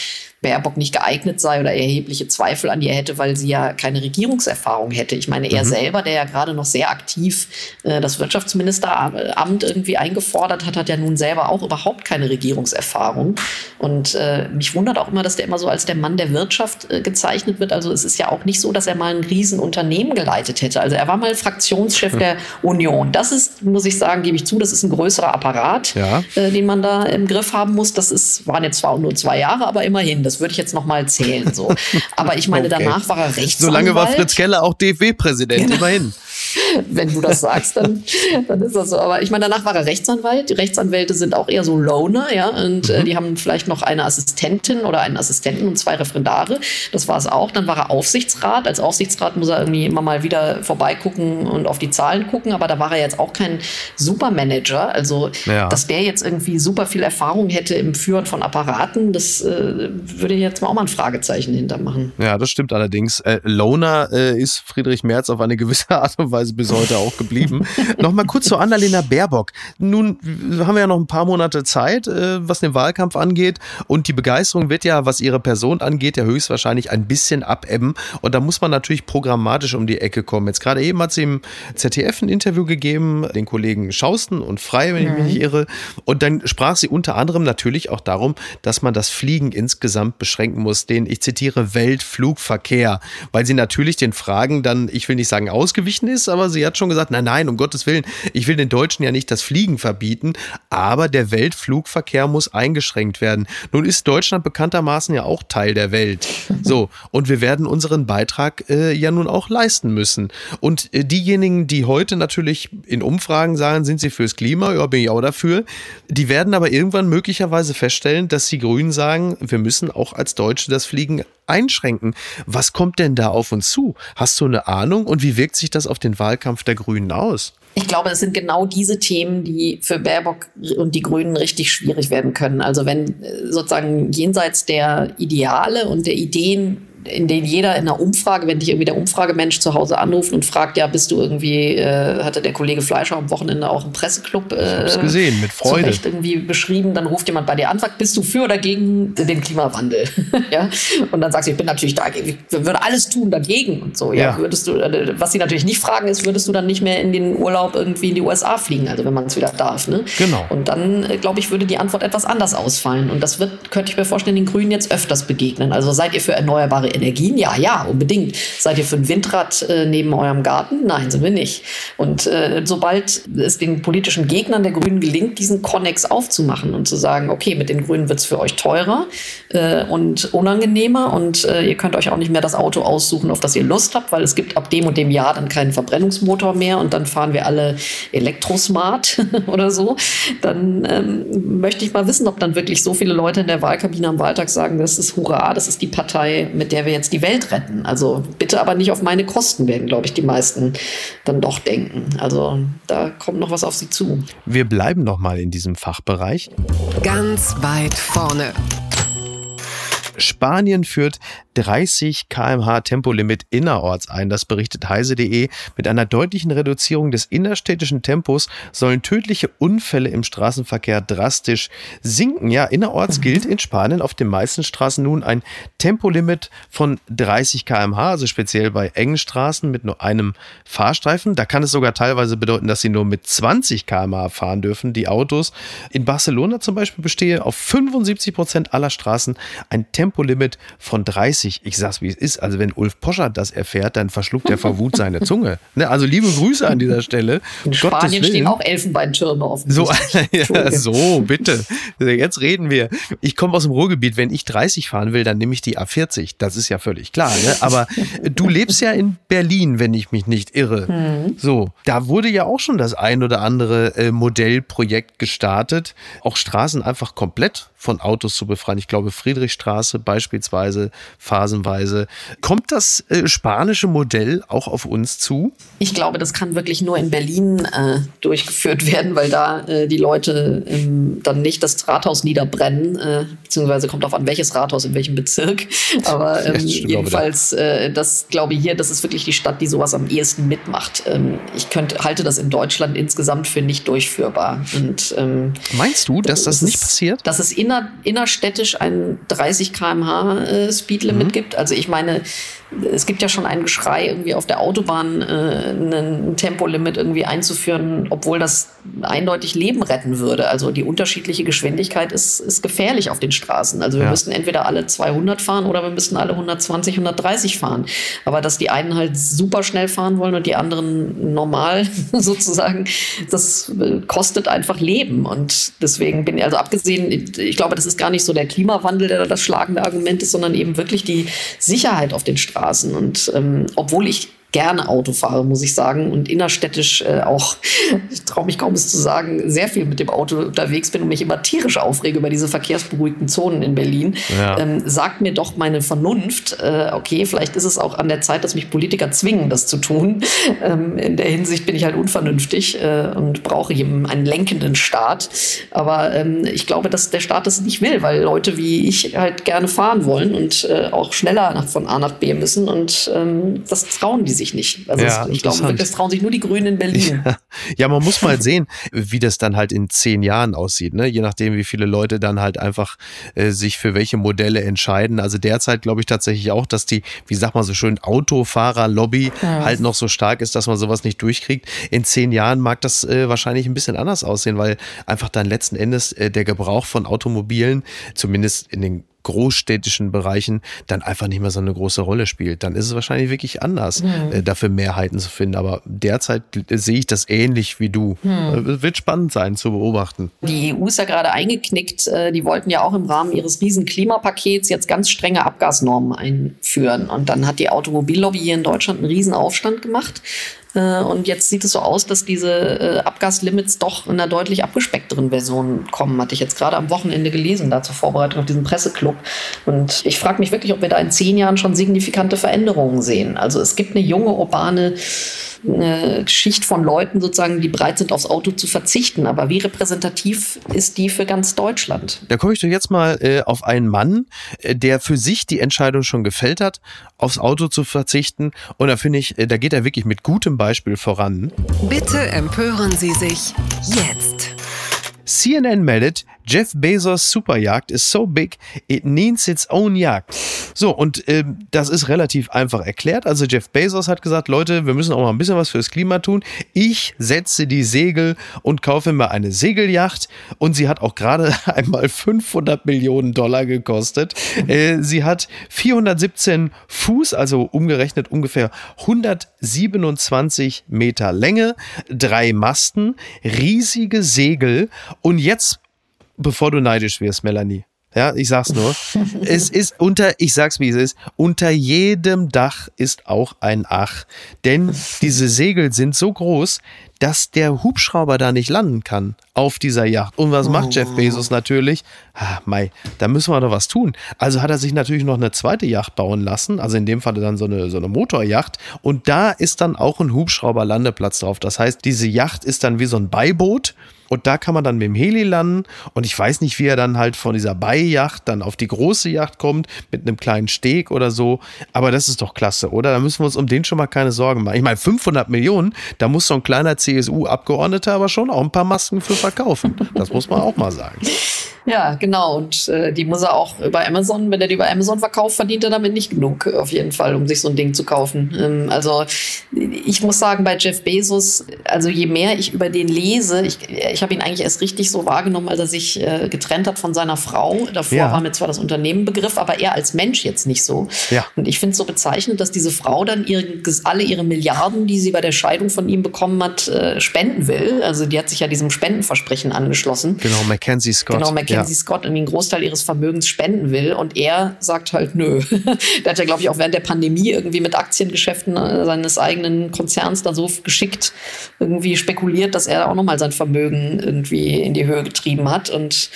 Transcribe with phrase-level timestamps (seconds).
[0.42, 4.90] Baerbock nicht geeignet sei oder erhebliche Zweifel an ihr hätte, weil sie ja keine Regierungserfahrung
[4.90, 5.16] hätte.
[5.16, 5.68] Ich meine, er mhm.
[5.68, 7.48] selber, der ja gerade noch sehr aktiv
[7.84, 13.36] äh, das Wirtschaftsministeramt irgendwie eingefordert hat, hat ja nun selber auch überhaupt keine Regierungserfahrung.
[13.78, 16.90] Und äh, mich wundert auch immer, dass der immer so als der Mann der Wirtschaft
[16.90, 17.72] äh, gezeichnet wird.
[17.72, 20.82] Also es ist ja auch nicht so, dass er mal ein Riesenunternehmen geleitet hätte.
[20.82, 22.20] Also er war mal Fraktionschef mhm.
[22.20, 23.12] der Union.
[23.12, 26.24] Das ist, muss ich sagen, gebe ich zu, das ist ein größerer Apparat, ja.
[26.34, 27.94] äh, den man da im Griff haben muss.
[27.94, 30.24] Das ist, waren jetzt zwar nur zwei Jahre, aber immerhin.
[30.32, 31.54] Das würde ich jetzt noch mal zählen.
[31.54, 31.74] So.
[32.16, 32.78] Aber ich meine, okay.
[32.80, 33.58] danach war er Rechtsanwalt.
[33.58, 35.76] Solange war Fritz Keller auch DFW-Präsident, genau.
[35.76, 36.14] immerhin.
[36.90, 38.04] Wenn du das sagst, dann,
[38.48, 39.00] dann ist das so.
[39.00, 40.50] Aber ich meine, danach war er Rechtsanwalt.
[40.50, 42.50] Die Rechtsanwälte sind auch eher so Loner, ja.
[42.50, 43.06] Und äh, mhm.
[43.06, 46.60] die haben vielleicht noch eine Assistentin oder einen Assistenten und zwei Referendare.
[46.92, 47.52] Das war es auch.
[47.52, 48.68] Dann war er Aufsichtsrat.
[48.68, 52.54] Als Aufsichtsrat muss er irgendwie immer mal wieder vorbeigucken und auf die Zahlen gucken.
[52.54, 53.60] Aber da war er jetzt auch kein
[53.96, 54.94] Supermanager.
[54.94, 55.70] Also, ja.
[55.70, 60.34] dass der jetzt irgendwie super viel Erfahrung hätte im Führen von Apparaten, das äh, würde
[60.34, 62.14] ich jetzt mal auch mal ein Fragezeichen hintermachen.
[62.18, 63.20] Ja, das stimmt allerdings.
[63.22, 67.18] Äh, Loner äh, ist Friedrich Merz auf eine gewisse Art und Weise bis heute auch
[67.18, 67.66] geblieben.
[67.98, 69.52] Nochmal kurz zu Annalena Baerbock.
[69.78, 70.18] Nun
[70.60, 73.60] haben wir ja noch ein paar Monate Zeit, äh, was den Wahlkampf angeht.
[73.88, 77.94] Und die Begeisterung wird ja, was ihre Person angeht, ja höchstwahrscheinlich ein bisschen abebben.
[78.22, 80.48] Und da muss man natürlich programmatisch um die Ecke kommen.
[80.48, 81.42] Jetzt gerade eben hat sie im
[81.76, 85.42] ZDF ein Interview gegeben, den Kollegen Schausten und Frei, wenn ich mich nicht mhm.
[85.42, 85.68] irre.
[86.06, 90.62] Und dann sprach sie unter anderem natürlich auch darum, dass man das Fliegen insgesamt beschränken
[90.62, 93.00] muss, den, ich zitiere, Weltflugverkehr,
[93.32, 96.78] weil sie natürlich den Fragen dann, ich will nicht sagen ausgewichen ist, aber sie hat
[96.78, 99.78] schon gesagt, nein, nein, um Gottes Willen, ich will den Deutschen ja nicht das Fliegen
[99.78, 100.34] verbieten,
[100.70, 103.48] aber der Weltflugverkehr muss eingeschränkt werden.
[103.72, 106.28] Nun ist Deutschland bekanntermaßen ja auch Teil der Welt.
[106.64, 110.30] So, und wir werden unseren Beitrag äh, ja nun auch leisten müssen.
[110.60, 115.02] Und äh, diejenigen, die heute natürlich in Umfragen sagen, sind sie fürs Klima, ja, bin
[115.02, 115.66] ich auch dafür,
[116.08, 120.70] die werden aber irgendwann möglicherweise feststellen, dass die Grünen sagen, wir müssen auch als Deutsche
[120.70, 122.16] das Fliegen einschränken.
[122.46, 123.96] Was kommt denn da auf uns zu?
[124.16, 127.54] Hast du eine Ahnung und wie wirkt sich das auf den Wahlkampf der Grünen aus?
[127.74, 132.10] Ich glaube, es sind genau diese Themen, die für Baerbock und die Grünen richtig schwierig
[132.10, 132.62] werden können.
[132.62, 138.00] Also wenn äh, sozusagen jenseits der Ideale und der Ideen in denen jeder in einer
[138.00, 141.76] Umfrage, wenn dich irgendwie der Umfragemensch zu Hause anruft und fragt, ja, bist du irgendwie,
[141.76, 145.92] äh, hatte der Kollege Fleischer am Wochenende auch einen Presseclub äh, gesehen, mit Freude.
[146.04, 149.42] irgendwie beschrieben, dann ruft jemand bei dir an, sagt, bist du für oder gegen den
[149.42, 150.04] Klimawandel?
[150.52, 150.70] ja?
[151.12, 154.14] Und dann sagst du, ich bin natürlich dagegen, ich würde alles tun dagegen und so.
[154.14, 154.38] Ja, ja.
[154.38, 157.12] würdest du, äh, was sie natürlich nicht fragen ist, würdest du dann nicht mehr in
[157.12, 159.88] den Urlaub irgendwie in die USA fliegen, also wenn man es wieder darf.
[159.88, 160.04] Ne?
[160.18, 160.46] Genau.
[160.50, 163.10] Und dann, äh, glaube ich, würde die Antwort etwas anders ausfallen.
[163.10, 165.72] Und das wird, könnte ich mir vorstellen, den Grünen jetzt öfters begegnen.
[165.74, 167.38] Also seid ihr für erneuerbare Energien?
[167.38, 168.36] Ja, ja, unbedingt.
[168.60, 170.86] Seid ihr für ein Windrad äh, neben eurem Garten?
[170.86, 171.64] Nein, sind wir nicht.
[171.98, 176.96] Und äh, sobald es den politischen Gegnern der Grünen gelingt, diesen Konnex aufzumachen und zu
[176.96, 179.08] sagen, okay, mit den Grünen wird es für euch teurer
[179.50, 183.40] äh, und unangenehmer und äh, ihr könnt euch auch nicht mehr das Auto aussuchen, auf
[183.40, 186.54] das ihr Lust habt, weil es gibt ab dem und dem Jahr dann keinen Verbrennungsmotor
[186.54, 187.76] mehr und dann fahren wir alle
[188.12, 189.96] Elektrosmart oder so,
[190.42, 194.08] dann ähm, möchte ich mal wissen, ob dann wirklich so viele Leute in der Wahlkabine
[194.08, 197.22] am Wahltag sagen, das ist Hurra, das ist die Partei, mit der wir jetzt die
[197.22, 197.86] Welt retten.
[197.86, 200.74] Also bitte aber nicht auf meine Kosten, werden, glaube ich, die meisten
[201.26, 202.10] dann doch denken.
[202.20, 204.24] Also da kommt noch was auf sie zu.
[204.46, 206.50] Wir bleiben noch mal in diesem Fachbereich.
[207.04, 208.54] Ganz weit vorne.
[210.18, 211.20] Spanien führt
[211.56, 214.30] 30 kmh Tempolimit innerorts ein.
[214.30, 215.50] Das berichtet heise.de.
[215.76, 221.70] Mit einer deutlichen Reduzierung des innerstädtischen Tempos sollen tödliche Unfälle im Straßenverkehr drastisch
[222.02, 222.52] sinken.
[222.52, 223.22] Ja, innerorts mhm.
[223.22, 225.44] gilt in Spanien auf den meisten Straßen nun ein
[225.78, 230.34] Tempolimit von 30 kmh, also speziell bei engen Straßen mit nur einem
[230.64, 231.36] Fahrstreifen.
[231.36, 235.08] Da kann es sogar teilweise bedeuten, dass sie nur mit 20 kmh fahren dürfen, die
[235.08, 235.52] Autos.
[235.92, 239.38] In Barcelona zum Beispiel bestehe auf 75 Prozent aller Straßen
[239.70, 241.62] ein Tempolimit von 30 30.
[241.64, 242.42] Ich sag's, wie es ist.
[242.42, 245.60] Also, wenn Ulf Poschert das erfährt, dann verschluckt er vor Wut seine Zunge.
[245.74, 245.90] Ne?
[245.90, 247.40] Also, liebe Grüße an dieser Stelle.
[247.64, 249.90] In Spanien stehen auch Elfenbeintürme auf so,
[250.32, 251.64] ja, so, bitte.
[252.00, 252.90] Jetzt reden wir.
[253.22, 254.18] Ich komme aus dem Ruhrgebiet.
[254.18, 256.36] Wenn ich 30 fahren will, dann nehme ich die A40.
[256.38, 257.32] Das ist ja völlig klar.
[257.44, 257.56] Ne?
[257.62, 257.88] Aber
[258.24, 260.88] du lebst ja in Berlin, wenn ich mich nicht irre.
[260.88, 261.36] Hm.
[261.38, 265.96] So, da wurde ja auch schon das ein oder andere äh, Modellprojekt gestartet.
[266.22, 268.78] Auch Straßen einfach komplett von Autos zu befreien.
[268.78, 272.06] Ich glaube, Friedrichstraße beispielsweise phasenweise.
[272.40, 275.52] Kommt das äh, spanische Modell auch auf uns zu?
[275.80, 279.98] Ich glaube, das kann wirklich nur in Berlin äh, durchgeführt werden, weil da äh, die
[279.98, 284.94] Leute ähm, dann nicht das Rathaus niederbrennen, äh, beziehungsweise kommt auf an, welches Rathaus in
[284.94, 285.66] welchem Bezirk.
[286.06, 289.96] Aber ähm, jedenfalls, äh, das glaube ich hier, das ist wirklich die Stadt, die sowas
[289.96, 291.02] am ehesten mitmacht.
[291.08, 294.64] Ähm, ich könnte, halte das in Deutschland insgesamt für nicht durchführbar.
[294.76, 297.22] Und, ähm, Meinst du, dass das, das nicht passiert?
[297.26, 301.32] Dass es inner, innerstädtisch ein 30 km/h Speedlimit mhm.
[301.32, 301.56] gibt.
[301.56, 302.22] Also ich meine,
[302.94, 308.08] es gibt ja schon ein Geschrei, irgendwie auf der Autobahn äh, ein Tempolimit irgendwie einzuführen,
[308.10, 308.70] obwohl das
[309.02, 310.48] eindeutig Leben retten würde.
[310.48, 313.82] Also die unterschiedliche Geschwindigkeit ist, ist gefährlich auf den Straßen.
[313.82, 314.12] Also wir ja.
[314.12, 317.86] müssten entweder alle 200 fahren oder wir müssten alle 120, 130 fahren.
[318.24, 322.86] Aber dass die einen halt super schnell fahren wollen und die anderen normal sozusagen,
[323.30, 325.26] das äh, kostet einfach Leben.
[325.26, 329.10] Und deswegen bin ich, also abgesehen, ich glaube, das ist gar nicht so der Klimawandel,
[329.10, 331.28] der da das schlagende Argument ist, sondern eben wirklich die
[331.60, 332.61] Sicherheit auf den Straßen.
[332.62, 332.96] Straßen.
[332.96, 336.12] Und ähm, obwohl ich gerne Auto fahre, muss ich sagen.
[336.12, 337.56] Und innerstädtisch äh, auch,
[338.12, 341.08] ich traue mich kaum es zu sagen, sehr viel mit dem Auto unterwegs bin und
[341.08, 344.60] mich immer tierisch aufrege über diese verkehrsberuhigten Zonen in Berlin, ja.
[344.60, 348.44] ähm, sagt mir doch meine Vernunft, äh, okay, vielleicht ist es auch an der Zeit,
[348.44, 350.24] dass mich Politiker zwingen, das zu tun.
[350.64, 355.30] Ähm, in der Hinsicht bin ich halt unvernünftig äh, und brauche eben einen lenkenden Staat.
[355.72, 359.46] Aber ähm, ich glaube, dass der Staat das nicht will, weil Leute wie ich halt
[359.46, 362.68] gerne fahren wollen und äh, auch schneller nach, von A nach B müssen.
[362.68, 364.90] Und ähm, das trauen die sich sich nicht.
[364.90, 367.22] Also ja, ich glaube, das trauen sich nur die Grünen in Berlin.
[367.26, 367.38] Ja.
[367.78, 371.06] ja, man muss mal sehen, wie das dann halt in zehn Jahren aussieht, ne?
[371.06, 372.98] je nachdem, wie viele Leute dann halt einfach
[373.36, 375.20] äh, sich für welche Modelle entscheiden.
[375.20, 379.64] Also derzeit glaube ich tatsächlich auch, dass die, wie sagt man so schön, Autofahrerlobby ja.
[379.64, 381.68] halt noch so stark ist, dass man sowas nicht durchkriegt.
[381.92, 385.76] In zehn Jahren mag das äh, wahrscheinlich ein bisschen anders aussehen, weil einfach dann letzten
[385.76, 387.84] Endes äh, der Gebrauch von Automobilen,
[388.16, 392.64] zumindest in den großstädtischen Bereichen dann einfach nicht mehr so eine große Rolle spielt.
[392.64, 394.32] Dann ist es wahrscheinlich wirklich anders, mhm.
[394.32, 395.56] äh, dafür Mehrheiten zu finden.
[395.56, 398.18] Aber derzeit sehe ich das ähnlich wie du.
[398.24, 398.82] Mhm.
[398.82, 400.32] Wird spannend sein zu beobachten.
[400.42, 402.08] Die EU ist ja gerade eingeknickt.
[402.08, 407.10] Äh, die wollten ja auch im Rahmen ihres riesen Klimapakets jetzt ganz strenge Abgasnormen einführen.
[407.10, 410.22] Und dann hat die Automobillobby hier in Deutschland einen riesen Aufstand gemacht.
[410.74, 414.64] Äh, und jetzt sieht es so aus, dass diese äh, Abgaslimits doch in einer deutlich
[414.64, 416.22] abgespeckteren Version kommen.
[416.22, 419.16] Hatte ich jetzt gerade am Wochenende gelesen, da zur Vorbereitung auf diesen Presseclub.
[419.66, 423.38] Und ich frage mich wirklich, ob wir da in zehn Jahren schon signifikante Veränderungen sehen.
[423.38, 424.96] Also es gibt eine junge, urbane
[425.64, 429.28] eine Schicht von Leuten sozusagen, die bereit sind, aufs Auto zu verzichten.
[429.28, 432.22] Aber wie repräsentativ ist die für ganz Deutschland?
[432.30, 434.26] Da komme ich doch jetzt mal äh, auf einen Mann,
[434.60, 436.82] äh, der für sich die Entscheidung schon gefällt hat,
[437.18, 438.52] aufs Auto zu verzichten.
[438.78, 441.52] Und da finde ich, äh, da geht er wirklich mit gutem Beispiel voran.
[441.90, 444.56] Bitte empören Sie sich jetzt.
[445.26, 450.34] CNN meldet, Jeff Bezos Superjagd is so big, it needs its own Jagd.
[450.74, 453.26] So, und äh, das ist relativ einfach erklärt.
[453.26, 456.20] Also Jeff Bezos hat gesagt, Leute, wir müssen auch mal ein bisschen was fürs Klima
[456.20, 456.44] tun.
[456.74, 460.30] Ich setze die Segel und kaufe mir eine Segeljacht.
[460.58, 464.34] Und sie hat auch gerade einmal 500 Millionen Dollar gekostet.
[464.68, 471.76] Äh, sie hat 417 Fuß, also umgerechnet ungefähr 127 Meter Länge,
[472.10, 474.90] drei Masten, riesige Segel.
[475.22, 475.81] Und jetzt
[476.42, 477.86] bevor du neidisch wirst, Melanie.
[478.14, 478.94] Ja, ich sag's nur.
[479.46, 484.26] es ist unter, ich sag's wie es ist, unter jedem Dach ist auch ein Ach.
[484.66, 486.80] Denn diese Segel sind so groß,
[487.20, 490.38] dass der Hubschrauber da nicht landen kann auf dieser Yacht.
[490.38, 491.16] Und was macht Jeff oh.
[491.16, 492.04] Bezos natürlich?
[492.34, 494.14] Ah, Mai, da müssen wir doch was tun.
[494.38, 497.36] Also hat er sich natürlich noch eine zweite Yacht bauen lassen, also in dem Fall
[497.36, 498.78] dann so eine, so eine Motorjacht.
[499.02, 501.60] Und da ist dann auch ein Hubschrauberlandeplatz drauf.
[501.60, 503.94] Das heißt, diese Yacht ist dann wie so ein Beiboot
[504.32, 505.84] und da kann man dann mit dem Heli landen.
[506.14, 509.28] Und ich weiß nicht, wie er dann halt von dieser Beijacht dann auf die große
[509.28, 511.60] Yacht kommt, mit einem kleinen Steg oder so.
[511.92, 513.12] Aber das ist doch klasse, oder?
[513.12, 514.78] Da müssen wir uns um den schon mal keine Sorgen machen.
[514.78, 518.86] Ich meine, 500 Millionen, da muss so ein kleiner CSU-Abgeordneter aber schon auch ein paar
[518.86, 519.96] Masken für verkaufen.
[520.16, 521.20] Das muss man auch mal sagen.
[521.86, 522.58] Ja, genau.
[522.58, 525.84] Und äh, die muss er auch über Amazon, wenn er die über Amazon verkauft, verdient
[525.84, 528.56] er damit nicht genug, auf jeden Fall, um sich so ein Ding zu kaufen.
[528.58, 529.26] Ähm, also
[529.74, 534.21] ich muss sagen, bei Jeff Bezos, also je mehr ich über den lese, ich, ich
[534.22, 537.38] habe ihn eigentlich erst richtig so wahrgenommen, als er sich äh, getrennt hat von seiner
[537.38, 537.88] Frau.
[537.94, 538.32] Davor ja.
[538.32, 541.08] war mir zwar das Unternehmen Begriff, aber er als Mensch jetzt nicht so.
[541.30, 541.46] Ja.
[541.56, 543.66] Und ich finde es so bezeichnend, dass diese Frau dann ihre,
[544.04, 548.02] alle ihre Milliarden, die sie bei der Scheidung von ihm bekommen hat, äh, spenden will.
[548.04, 550.38] Also die hat sich ja diesem Spendenversprechen angeschlossen.
[550.38, 551.38] Genau, Mackenzie Scott.
[551.38, 551.98] Genau, Mackenzie ja.
[552.00, 555.62] Scott irgendwie einen Großteil ihres Vermögens spenden will und er sagt halt nö.
[556.26, 559.92] der hat ja, glaube ich, auch während der Pandemie irgendwie mit Aktiengeschäften äh, seines eigenen
[559.92, 561.34] Konzerns da so geschickt
[561.80, 565.90] irgendwie spekuliert, dass er auch nochmal sein Vermögen irgendwie in die Höhe getrieben hat.
[565.90, 566.30] Und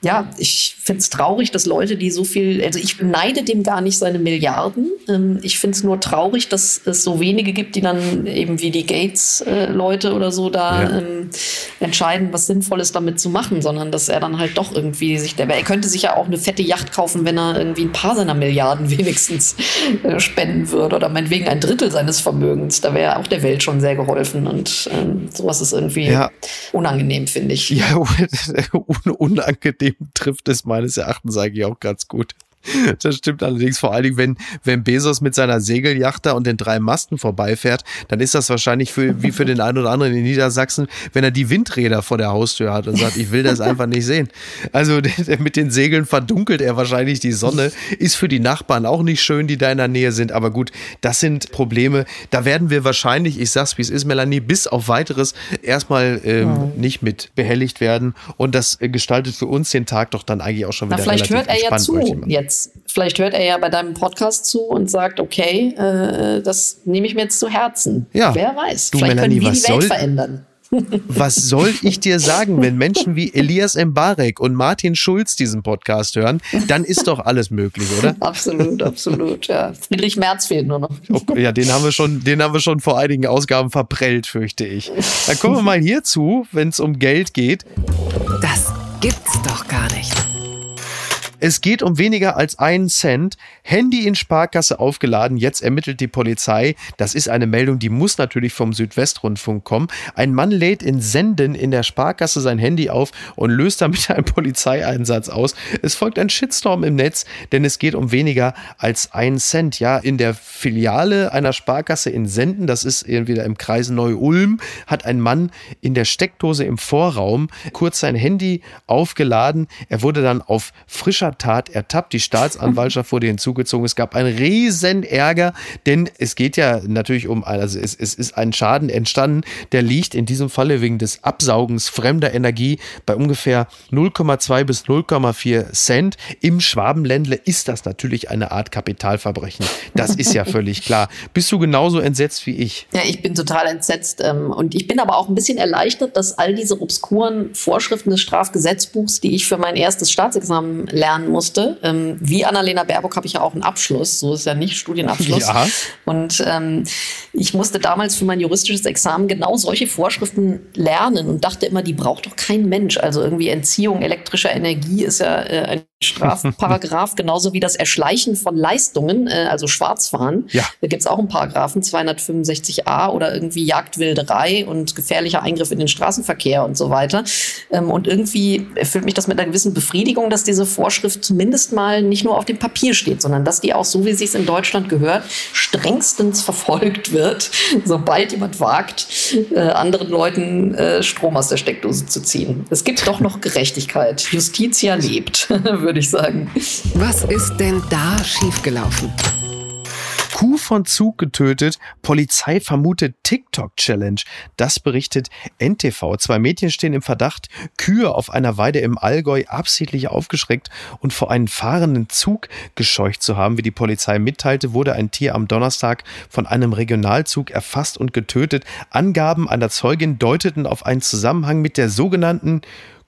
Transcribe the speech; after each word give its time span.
ja, 0.00 0.30
ich 0.38 0.76
finde 0.80 1.00
es 1.00 1.10
traurig, 1.10 1.50
dass 1.50 1.66
Leute, 1.66 1.96
die 1.96 2.12
so 2.12 2.22
viel, 2.22 2.64
also 2.64 2.78
ich 2.78 2.98
beneide 2.98 3.42
dem 3.42 3.64
gar 3.64 3.80
nicht 3.80 3.98
seine 3.98 4.20
Milliarden. 4.20 4.92
Ähm, 5.08 5.40
ich 5.42 5.58
finde 5.58 5.76
es 5.76 5.82
nur 5.82 5.98
traurig, 5.98 6.48
dass 6.48 6.80
es 6.84 7.02
so 7.02 7.18
wenige 7.18 7.52
gibt, 7.52 7.74
die 7.74 7.80
dann 7.80 8.26
eben 8.26 8.60
wie 8.60 8.70
die 8.70 8.86
Gates-Leute 8.86 10.08
äh, 10.08 10.12
oder 10.12 10.30
so 10.30 10.50
da 10.50 10.84
ja. 10.84 10.98
ähm, 10.98 11.30
entscheiden, 11.80 12.28
was 12.30 12.46
sinnvoll 12.46 12.80
ist, 12.80 12.94
damit 12.94 13.18
zu 13.18 13.28
machen, 13.28 13.60
sondern 13.60 13.90
dass 13.90 14.08
er 14.08 14.20
dann 14.20 14.38
halt 14.38 14.56
doch 14.56 14.72
irgendwie 14.72 15.18
sich, 15.18 15.34
der, 15.34 15.48
er 15.48 15.64
könnte 15.64 15.88
sich 15.88 16.02
ja 16.02 16.16
auch 16.16 16.26
eine 16.26 16.38
fette 16.38 16.62
Yacht 16.62 16.92
kaufen, 16.92 17.24
wenn 17.24 17.36
er 17.36 17.58
irgendwie 17.58 17.82
ein 17.82 17.92
paar 17.92 18.14
seiner 18.14 18.34
Milliarden 18.34 18.90
wenigstens 18.96 19.56
äh, 20.04 20.20
spenden 20.20 20.70
würde 20.70 20.94
oder 20.94 21.08
meinetwegen 21.08 21.48
ein 21.48 21.58
Drittel 21.58 21.90
seines 21.90 22.20
Vermögens. 22.20 22.80
Da 22.80 22.94
wäre 22.94 23.18
auch 23.18 23.26
der 23.26 23.42
Welt 23.42 23.64
schon 23.64 23.80
sehr 23.80 23.96
geholfen 23.96 24.46
und 24.46 24.88
ähm, 24.92 25.28
sowas 25.34 25.60
ist 25.60 25.72
irgendwie 25.72 26.06
ja. 26.06 26.30
unangenehm, 26.72 27.26
finde 27.26 27.54
ich. 27.54 27.70
Ja, 27.70 28.00
unangenehm 29.18 29.87
trifft 30.14 30.48
es 30.48 30.64
meines 30.64 30.96
Erachtens 30.96 31.36
eigentlich 31.36 31.64
auch 31.64 31.78
ganz 31.80 32.08
gut. 32.08 32.34
Das 33.00 33.16
stimmt 33.16 33.42
allerdings 33.42 33.78
vor 33.78 33.92
allen 33.92 34.04
Dingen, 34.04 34.16
wenn, 34.16 34.36
wenn 34.64 34.84
Bezos 34.84 35.20
mit 35.20 35.34
seiner 35.34 35.60
Segelyacht 35.60 36.26
da 36.26 36.32
und 36.32 36.46
den 36.46 36.56
drei 36.56 36.78
Masten 36.78 37.18
vorbeifährt, 37.18 37.84
dann 38.08 38.20
ist 38.20 38.34
das 38.34 38.50
wahrscheinlich 38.50 38.92
für, 38.92 39.22
wie 39.22 39.32
für 39.32 39.44
den 39.44 39.60
einen 39.60 39.78
oder 39.78 39.90
anderen 39.90 40.14
in 40.14 40.22
Niedersachsen, 40.22 40.88
wenn 41.12 41.24
er 41.24 41.30
die 41.30 41.50
Windräder 41.50 42.02
vor 42.02 42.18
der 42.18 42.28
Haustür 42.28 42.72
hat 42.72 42.86
und 42.86 42.96
sagt, 42.96 43.16
ich 43.16 43.30
will 43.30 43.42
das 43.42 43.60
einfach 43.60 43.86
nicht 43.86 44.04
sehen. 44.04 44.28
Also 44.72 45.00
mit 45.38 45.56
den 45.56 45.70
Segeln 45.70 46.06
verdunkelt 46.06 46.60
er 46.60 46.76
wahrscheinlich 46.76 47.20
die 47.20 47.32
Sonne, 47.32 47.72
ist 47.98 48.16
für 48.16 48.28
die 48.28 48.40
Nachbarn 48.40 48.86
auch 48.86 49.02
nicht 49.02 49.22
schön, 49.22 49.46
die 49.46 49.56
da 49.56 49.70
in 49.70 49.78
der 49.78 49.88
Nähe 49.88 50.12
sind. 50.12 50.32
Aber 50.32 50.50
gut, 50.50 50.70
das 51.00 51.20
sind 51.20 51.50
Probleme. 51.52 52.04
Da 52.30 52.44
werden 52.44 52.70
wir 52.70 52.84
wahrscheinlich, 52.84 53.40
ich 53.40 53.50
sag's 53.50 53.78
wie 53.78 53.82
es 53.82 53.90
ist, 53.90 54.04
Melanie, 54.04 54.40
bis 54.40 54.66
auf 54.66 54.88
weiteres 54.88 55.34
erstmal 55.62 56.20
ähm, 56.24 56.48
mhm. 56.48 56.80
nicht 56.80 57.02
mit 57.02 57.30
behelligt 57.34 57.80
werden. 57.80 58.14
Und 58.36 58.54
das 58.54 58.78
gestaltet 58.80 59.34
für 59.34 59.46
uns 59.46 59.70
den 59.70 59.86
Tag 59.86 60.10
doch 60.12 60.22
dann 60.22 60.40
eigentlich 60.40 60.66
auch 60.66 60.72
schon 60.72 60.88
wieder 60.88 60.98
Na, 60.98 61.04
vielleicht 61.04 61.30
hört 61.30 61.48
er 61.48 61.60
ja 61.60 61.76
zu 61.76 61.98
jetzt 62.48 62.72
Vielleicht 62.90 63.18
hört 63.18 63.34
er 63.34 63.44
ja 63.44 63.58
bei 63.58 63.68
deinem 63.68 63.94
Podcast 63.94 64.46
zu 64.46 64.62
und 64.62 64.90
sagt, 64.90 65.20
okay, 65.20 65.74
äh, 65.76 66.42
das 66.42 66.80
nehme 66.84 67.06
ich 67.06 67.14
mir 67.14 67.22
jetzt 67.22 67.38
zu 67.38 67.48
Herzen. 67.48 68.06
Ja. 68.12 68.34
Wer 68.34 68.56
weiß. 68.56 68.90
Du, 68.90 68.98
Vielleicht 68.98 69.16
Melanie, 69.16 69.40
können 69.40 69.46
wir 69.46 69.52
die 69.52 69.68
Welt 69.68 69.82
soll, 69.82 69.82
verändern. 69.82 70.46
Was 71.08 71.34
soll 71.36 71.72
ich 71.82 72.00
dir 72.00 72.18
sagen, 72.18 72.60
wenn 72.60 72.76
Menschen 72.76 73.14
wie 73.14 73.32
Elias 73.32 73.74
Mbarek 73.74 74.40
und 74.40 74.54
Martin 74.54 74.96
Schulz 74.96 75.36
diesen 75.36 75.62
Podcast 75.62 76.16
hören, 76.16 76.40
dann 76.66 76.84
ist 76.84 77.06
doch 77.06 77.20
alles 77.20 77.50
möglich, 77.50 77.88
oder? 77.98 78.16
Absolut, 78.20 78.82
absolut, 78.82 79.46
ja. 79.46 79.72
Friedrich 79.74 80.16
Merz 80.16 80.46
fehlt 80.46 80.66
nur 80.66 80.78
noch. 80.78 80.90
Oh, 81.10 81.36
ja, 81.36 81.52
den 81.52 81.72
haben 81.72 81.84
wir 81.84 81.92
schon, 81.92 82.24
den 82.24 82.42
haben 82.42 82.52
wir 82.52 82.60
schon 82.60 82.80
vor 82.80 82.98
einigen 82.98 83.26
Ausgaben 83.26 83.70
verprellt, 83.70 84.26
fürchte 84.26 84.66
ich. 84.66 84.90
Dann 85.26 85.38
kommen 85.38 85.56
wir 85.56 85.62
mal 85.62 85.78
hierzu, 85.78 86.46
wenn 86.52 86.68
es 86.68 86.80
um 86.80 86.98
Geld 86.98 87.32
geht. 87.32 87.64
Das 88.42 88.72
gibt's 89.00 89.40
doch 89.42 89.66
gar 89.68 89.90
nicht. 89.94 90.12
Es 91.40 91.60
geht 91.60 91.84
um 91.84 91.98
weniger 91.98 92.36
als 92.36 92.58
einen 92.58 92.88
Cent. 92.88 93.36
Handy 93.62 94.08
in 94.08 94.16
Sparkasse 94.16 94.80
aufgeladen. 94.80 95.36
Jetzt 95.36 95.62
ermittelt 95.62 96.00
die 96.00 96.08
Polizei. 96.08 96.74
Das 96.96 97.14
ist 97.14 97.28
eine 97.28 97.46
Meldung, 97.46 97.78
die 97.78 97.90
muss 97.90 98.18
natürlich 98.18 98.52
vom 98.52 98.72
Südwestrundfunk 98.72 99.62
kommen. 99.62 99.86
Ein 100.16 100.34
Mann 100.34 100.50
lädt 100.50 100.82
in 100.82 101.00
Senden 101.00 101.54
in 101.54 101.70
der 101.70 101.84
Sparkasse 101.84 102.40
sein 102.40 102.58
Handy 102.58 102.90
auf 102.90 103.12
und 103.36 103.50
löst 103.50 103.80
damit 103.80 104.10
einen 104.10 104.24
Polizeieinsatz 104.24 105.28
aus. 105.28 105.54
Es 105.80 105.94
folgt 105.94 106.18
ein 106.18 106.28
Shitstorm 106.28 106.82
im 106.82 106.96
Netz, 106.96 107.24
denn 107.52 107.64
es 107.64 107.78
geht 107.78 107.94
um 107.94 108.10
weniger 108.10 108.54
als 108.76 109.12
einen 109.12 109.38
Cent. 109.38 109.78
Ja, 109.78 109.98
in 109.98 110.18
der 110.18 110.34
Filiale 110.34 111.32
einer 111.32 111.52
Sparkasse 111.52 112.10
in 112.10 112.26
Senden, 112.26 112.66
das 112.66 112.82
ist 112.82 113.02
entweder 113.02 113.44
im 113.44 113.56
Kreis 113.56 113.90
Neu-Ulm, 113.90 114.58
hat 114.88 115.04
ein 115.04 115.20
Mann 115.20 115.52
in 115.80 115.94
der 115.94 116.04
Steckdose 116.04 116.64
im 116.64 116.78
Vorraum 116.78 117.48
kurz 117.72 118.00
sein 118.00 118.16
Handy 118.16 118.62
aufgeladen. 118.88 119.68
Er 119.88 120.02
wurde 120.02 120.22
dann 120.22 120.42
auf 120.42 120.72
frischer 120.88 121.27
Tat 121.36 121.68
ertappt. 121.70 122.12
Die 122.12 122.20
Staatsanwaltschaft 122.20 123.12
wurde 123.12 123.26
hinzugezogen. 123.26 123.84
Es 123.84 123.96
gab 123.96 124.14
einen 124.14 124.36
riesen 124.36 125.02
Ärger, 125.02 125.52
denn 125.86 126.08
es 126.18 126.34
geht 126.34 126.56
ja 126.56 126.80
natürlich 126.86 127.28
um, 127.28 127.44
also 127.44 127.78
es, 127.78 127.94
es 127.94 128.14
ist 128.14 128.36
ein 128.36 128.52
Schaden 128.52 128.88
entstanden, 128.88 129.42
der 129.72 129.82
liegt 129.82 130.14
in 130.14 130.26
diesem 130.26 130.50
Falle 130.50 130.80
wegen 130.80 130.98
des 130.98 131.24
Absaugens 131.24 131.88
fremder 131.88 132.34
Energie 132.34 132.78
bei 133.06 133.14
ungefähr 133.14 133.66
0,2 133.90 134.64
bis 134.64 134.84
0,4 134.84 135.72
Cent. 135.72 136.16
Im 136.40 136.60
Schwabenländle 136.60 137.36
ist 137.36 137.68
das 137.68 137.84
natürlich 137.84 138.30
eine 138.30 138.52
Art 138.52 138.70
Kapitalverbrechen. 138.70 139.66
Das 139.94 140.14
ist 140.14 140.34
ja 140.34 140.44
völlig 140.44 140.82
klar. 140.82 141.08
Bist 141.34 141.50
du 141.52 141.58
genauso 141.58 141.98
entsetzt 142.00 142.46
wie 142.46 142.56
ich? 142.56 142.86
Ja, 142.92 143.00
ich 143.04 143.22
bin 143.22 143.34
total 143.34 143.66
entsetzt. 143.66 144.22
Ähm, 144.24 144.50
und 144.50 144.74
ich 144.74 144.86
bin 144.86 145.00
aber 145.00 145.16
auch 145.16 145.28
ein 145.28 145.34
bisschen 145.34 145.58
erleichtert, 145.58 146.16
dass 146.16 146.38
all 146.38 146.54
diese 146.54 146.80
obskuren 146.80 147.54
Vorschriften 147.54 148.10
des 148.10 148.20
Strafgesetzbuchs, 148.20 149.20
die 149.20 149.34
ich 149.34 149.46
für 149.46 149.58
mein 149.58 149.76
erstes 149.76 150.10
Staatsexamen 150.10 150.86
lerne, 150.86 151.17
lernen 151.18 151.32
musste. 151.32 151.76
Ähm, 151.82 152.16
wie 152.20 152.44
Annalena 152.44 152.84
Baerbock 152.84 153.16
habe 153.16 153.26
ich 153.26 153.34
ja 153.34 153.40
auch 153.40 153.52
einen 153.52 153.62
Abschluss, 153.62 154.20
so 154.20 154.34
ist 154.34 154.46
ja 154.46 154.54
nicht 154.54 154.76
Studienabschluss. 154.76 155.38
Ja. 155.48 155.66
Und 156.04 156.44
ähm, 156.46 156.84
ich 157.32 157.54
musste 157.54 157.78
damals 157.78 158.16
für 158.16 158.24
mein 158.24 158.40
juristisches 158.40 158.84
Examen 158.84 159.28
genau 159.28 159.56
solche 159.56 159.86
Vorschriften 159.86 160.60
lernen 160.74 161.26
und 161.28 161.44
dachte 161.44 161.66
immer, 161.66 161.82
die 161.82 161.94
braucht 161.94 162.26
doch 162.26 162.36
kein 162.36 162.68
Mensch. 162.68 162.98
Also 162.98 163.22
irgendwie 163.22 163.48
Entziehung 163.48 164.02
elektrischer 164.02 164.52
Energie 164.52 165.04
ist 165.04 165.20
ja 165.20 165.40
äh, 165.42 165.62
ein 165.62 165.82
Strafparagraph, 166.00 167.16
genauso 167.16 167.52
wie 167.52 167.58
das 167.58 167.74
Erschleichen 167.74 168.36
von 168.36 168.56
Leistungen, 168.56 169.26
äh, 169.26 169.48
also 169.50 169.66
Schwarzfahren. 169.66 170.44
Ja. 170.50 170.62
Da 170.80 170.86
gibt 170.86 171.02
es 171.02 171.08
auch 171.08 171.18
einen 171.18 171.26
Paragraphen 171.26 171.82
265a 171.82 173.10
oder 173.10 173.34
irgendwie 173.34 173.64
Jagdwilderei 173.64 174.64
und 174.64 174.94
gefährlicher 174.94 175.42
Eingriff 175.42 175.72
in 175.72 175.80
den 175.80 175.88
Straßenverkehr 175.88 176.64
und 176.64 176.76
so 176.76 176.90
weiter. 176.90 177.24
Ähm, 177.72 177.90
und 177.90 178.06
irgendwie 178.06 178.64
erfüllt 178.76 179.06
mich 179.06 179.14
das 179.14 179.26
mit 179.26 179.40
einer 179.40 179.48
gewissen 179.48 179.74
Befriedigung, 179.74 180.30
dass 180.30 180.44
diese 180.44 180.66
Vorschrift 180.66 181.24
zumindest 181.24 181.72
mal 181.72 182.00
nicht 182.00 182.24
nur 182.24 182.38
auf 182.38 182.44
dem 182.44 182.58
Papier 182.58 182.94
steht, 182.94 183.20
sondern 183.20 183.44
dass 183.44 183.60
die 183.60 183.74
auch 183.74 183.84
so, 183.84 184.04
wie 184.04 184.12
sie 184.12 184.24
es 184.24 184.36
in 184.36 184.46
Deutschland 184.46 184.88
gehört, 184.88 185.24
strengstens 185.52 186.42
verfolgt 186.42 187.12
wird, 187.12 187.50
sobald 187.84 188.30
jemand 188.30 188.60
wagt, 188.60 189.08
äh, 189.52 189.58
anderen 189.58 190.08
Leuten 190.08 190.74
äh, 190.76 191.02
Strom 191.02 191.36
aus 191.36 191.48
der 191.48 191.56
Steckdose 191.56 192.06
zu 192.06 192.22
ziehen. 192.22 192.66
Es 192.70 192.84
gibt 192.84 193.04
doch 193.04 193.18
noch 193.18 193.40
Gerechtigkeit. 193.40 194.28
Justitia 194.30 194.94
lebt. 194.94 195.48
würde 195.88 196.00
ich 196.00 196.10
sagen. 196.10 196.50
Was 196.96 197.24
ist 197.24 197.56
denn 197.56 197.82
da 197.88 198.22
schiefgelaufen? 198.22 199.10
Kuh 200.34 200.58
von 200.58 200.84
Zug 200.84 201.16
getötet, 201.16 201.78
Polizei 202.02 202.60
vermutet 202.60 203.16
TikTok-Challenge. 203.22 204.20
Das 204.58 204.80
berichtet 204.80 205.30
NTV. 205.58 206.18
Zwei 206.18 206.38
Mädchen 206.38 206.70
stehen 206.70 206.92
im 206.92 207.00
Verdacht, 207.00 207.48
Kühe 207.78 208.14
auf 208.14 208.28
einer 208.28 208.58
Weide 208.58 208.80
im 208.80 208.98
Allgäu 208.98 209.44
absichtlich 209.48 210.08
aufgeschreckt 210.08 210.68
und 211.00 211.14
vor 211.14 211.30
einen 211.30 211.48
fahrenden 211.48 212.10
Zug 212.10 212.50
gescheucht 212.74 213.22
zu 213.22 213.38
haben. 213.38 213.56
Wie 213.56 213.62
die 213.62 213.70
Polizei 213.70 214.18
mitteilte, 214.18 214.74
wurde 214.74 214.92
ein 214.92 215.10
Tier 215.10 215.34
am 215.34 215.48
Donnerstag 215.48 216.04
von 216.28 216.46
einem 216.46 216.74
Regionalzug 216.74 217.50
erfasst 217.50 217.96
und 217.96 218.12
getötet. 218.12 218.66
Angaben 218.90 219.48
einer 219.48 219.70
Zeugin 219.70 220.18
deuteten 220.18 220.66
auf 220.66 220.84
einen 220.84 221.00
Zusammenhang 221.00 221.62
mit 221.62 221.78
der 221.78 221.88
sogenannten 221.88 222.60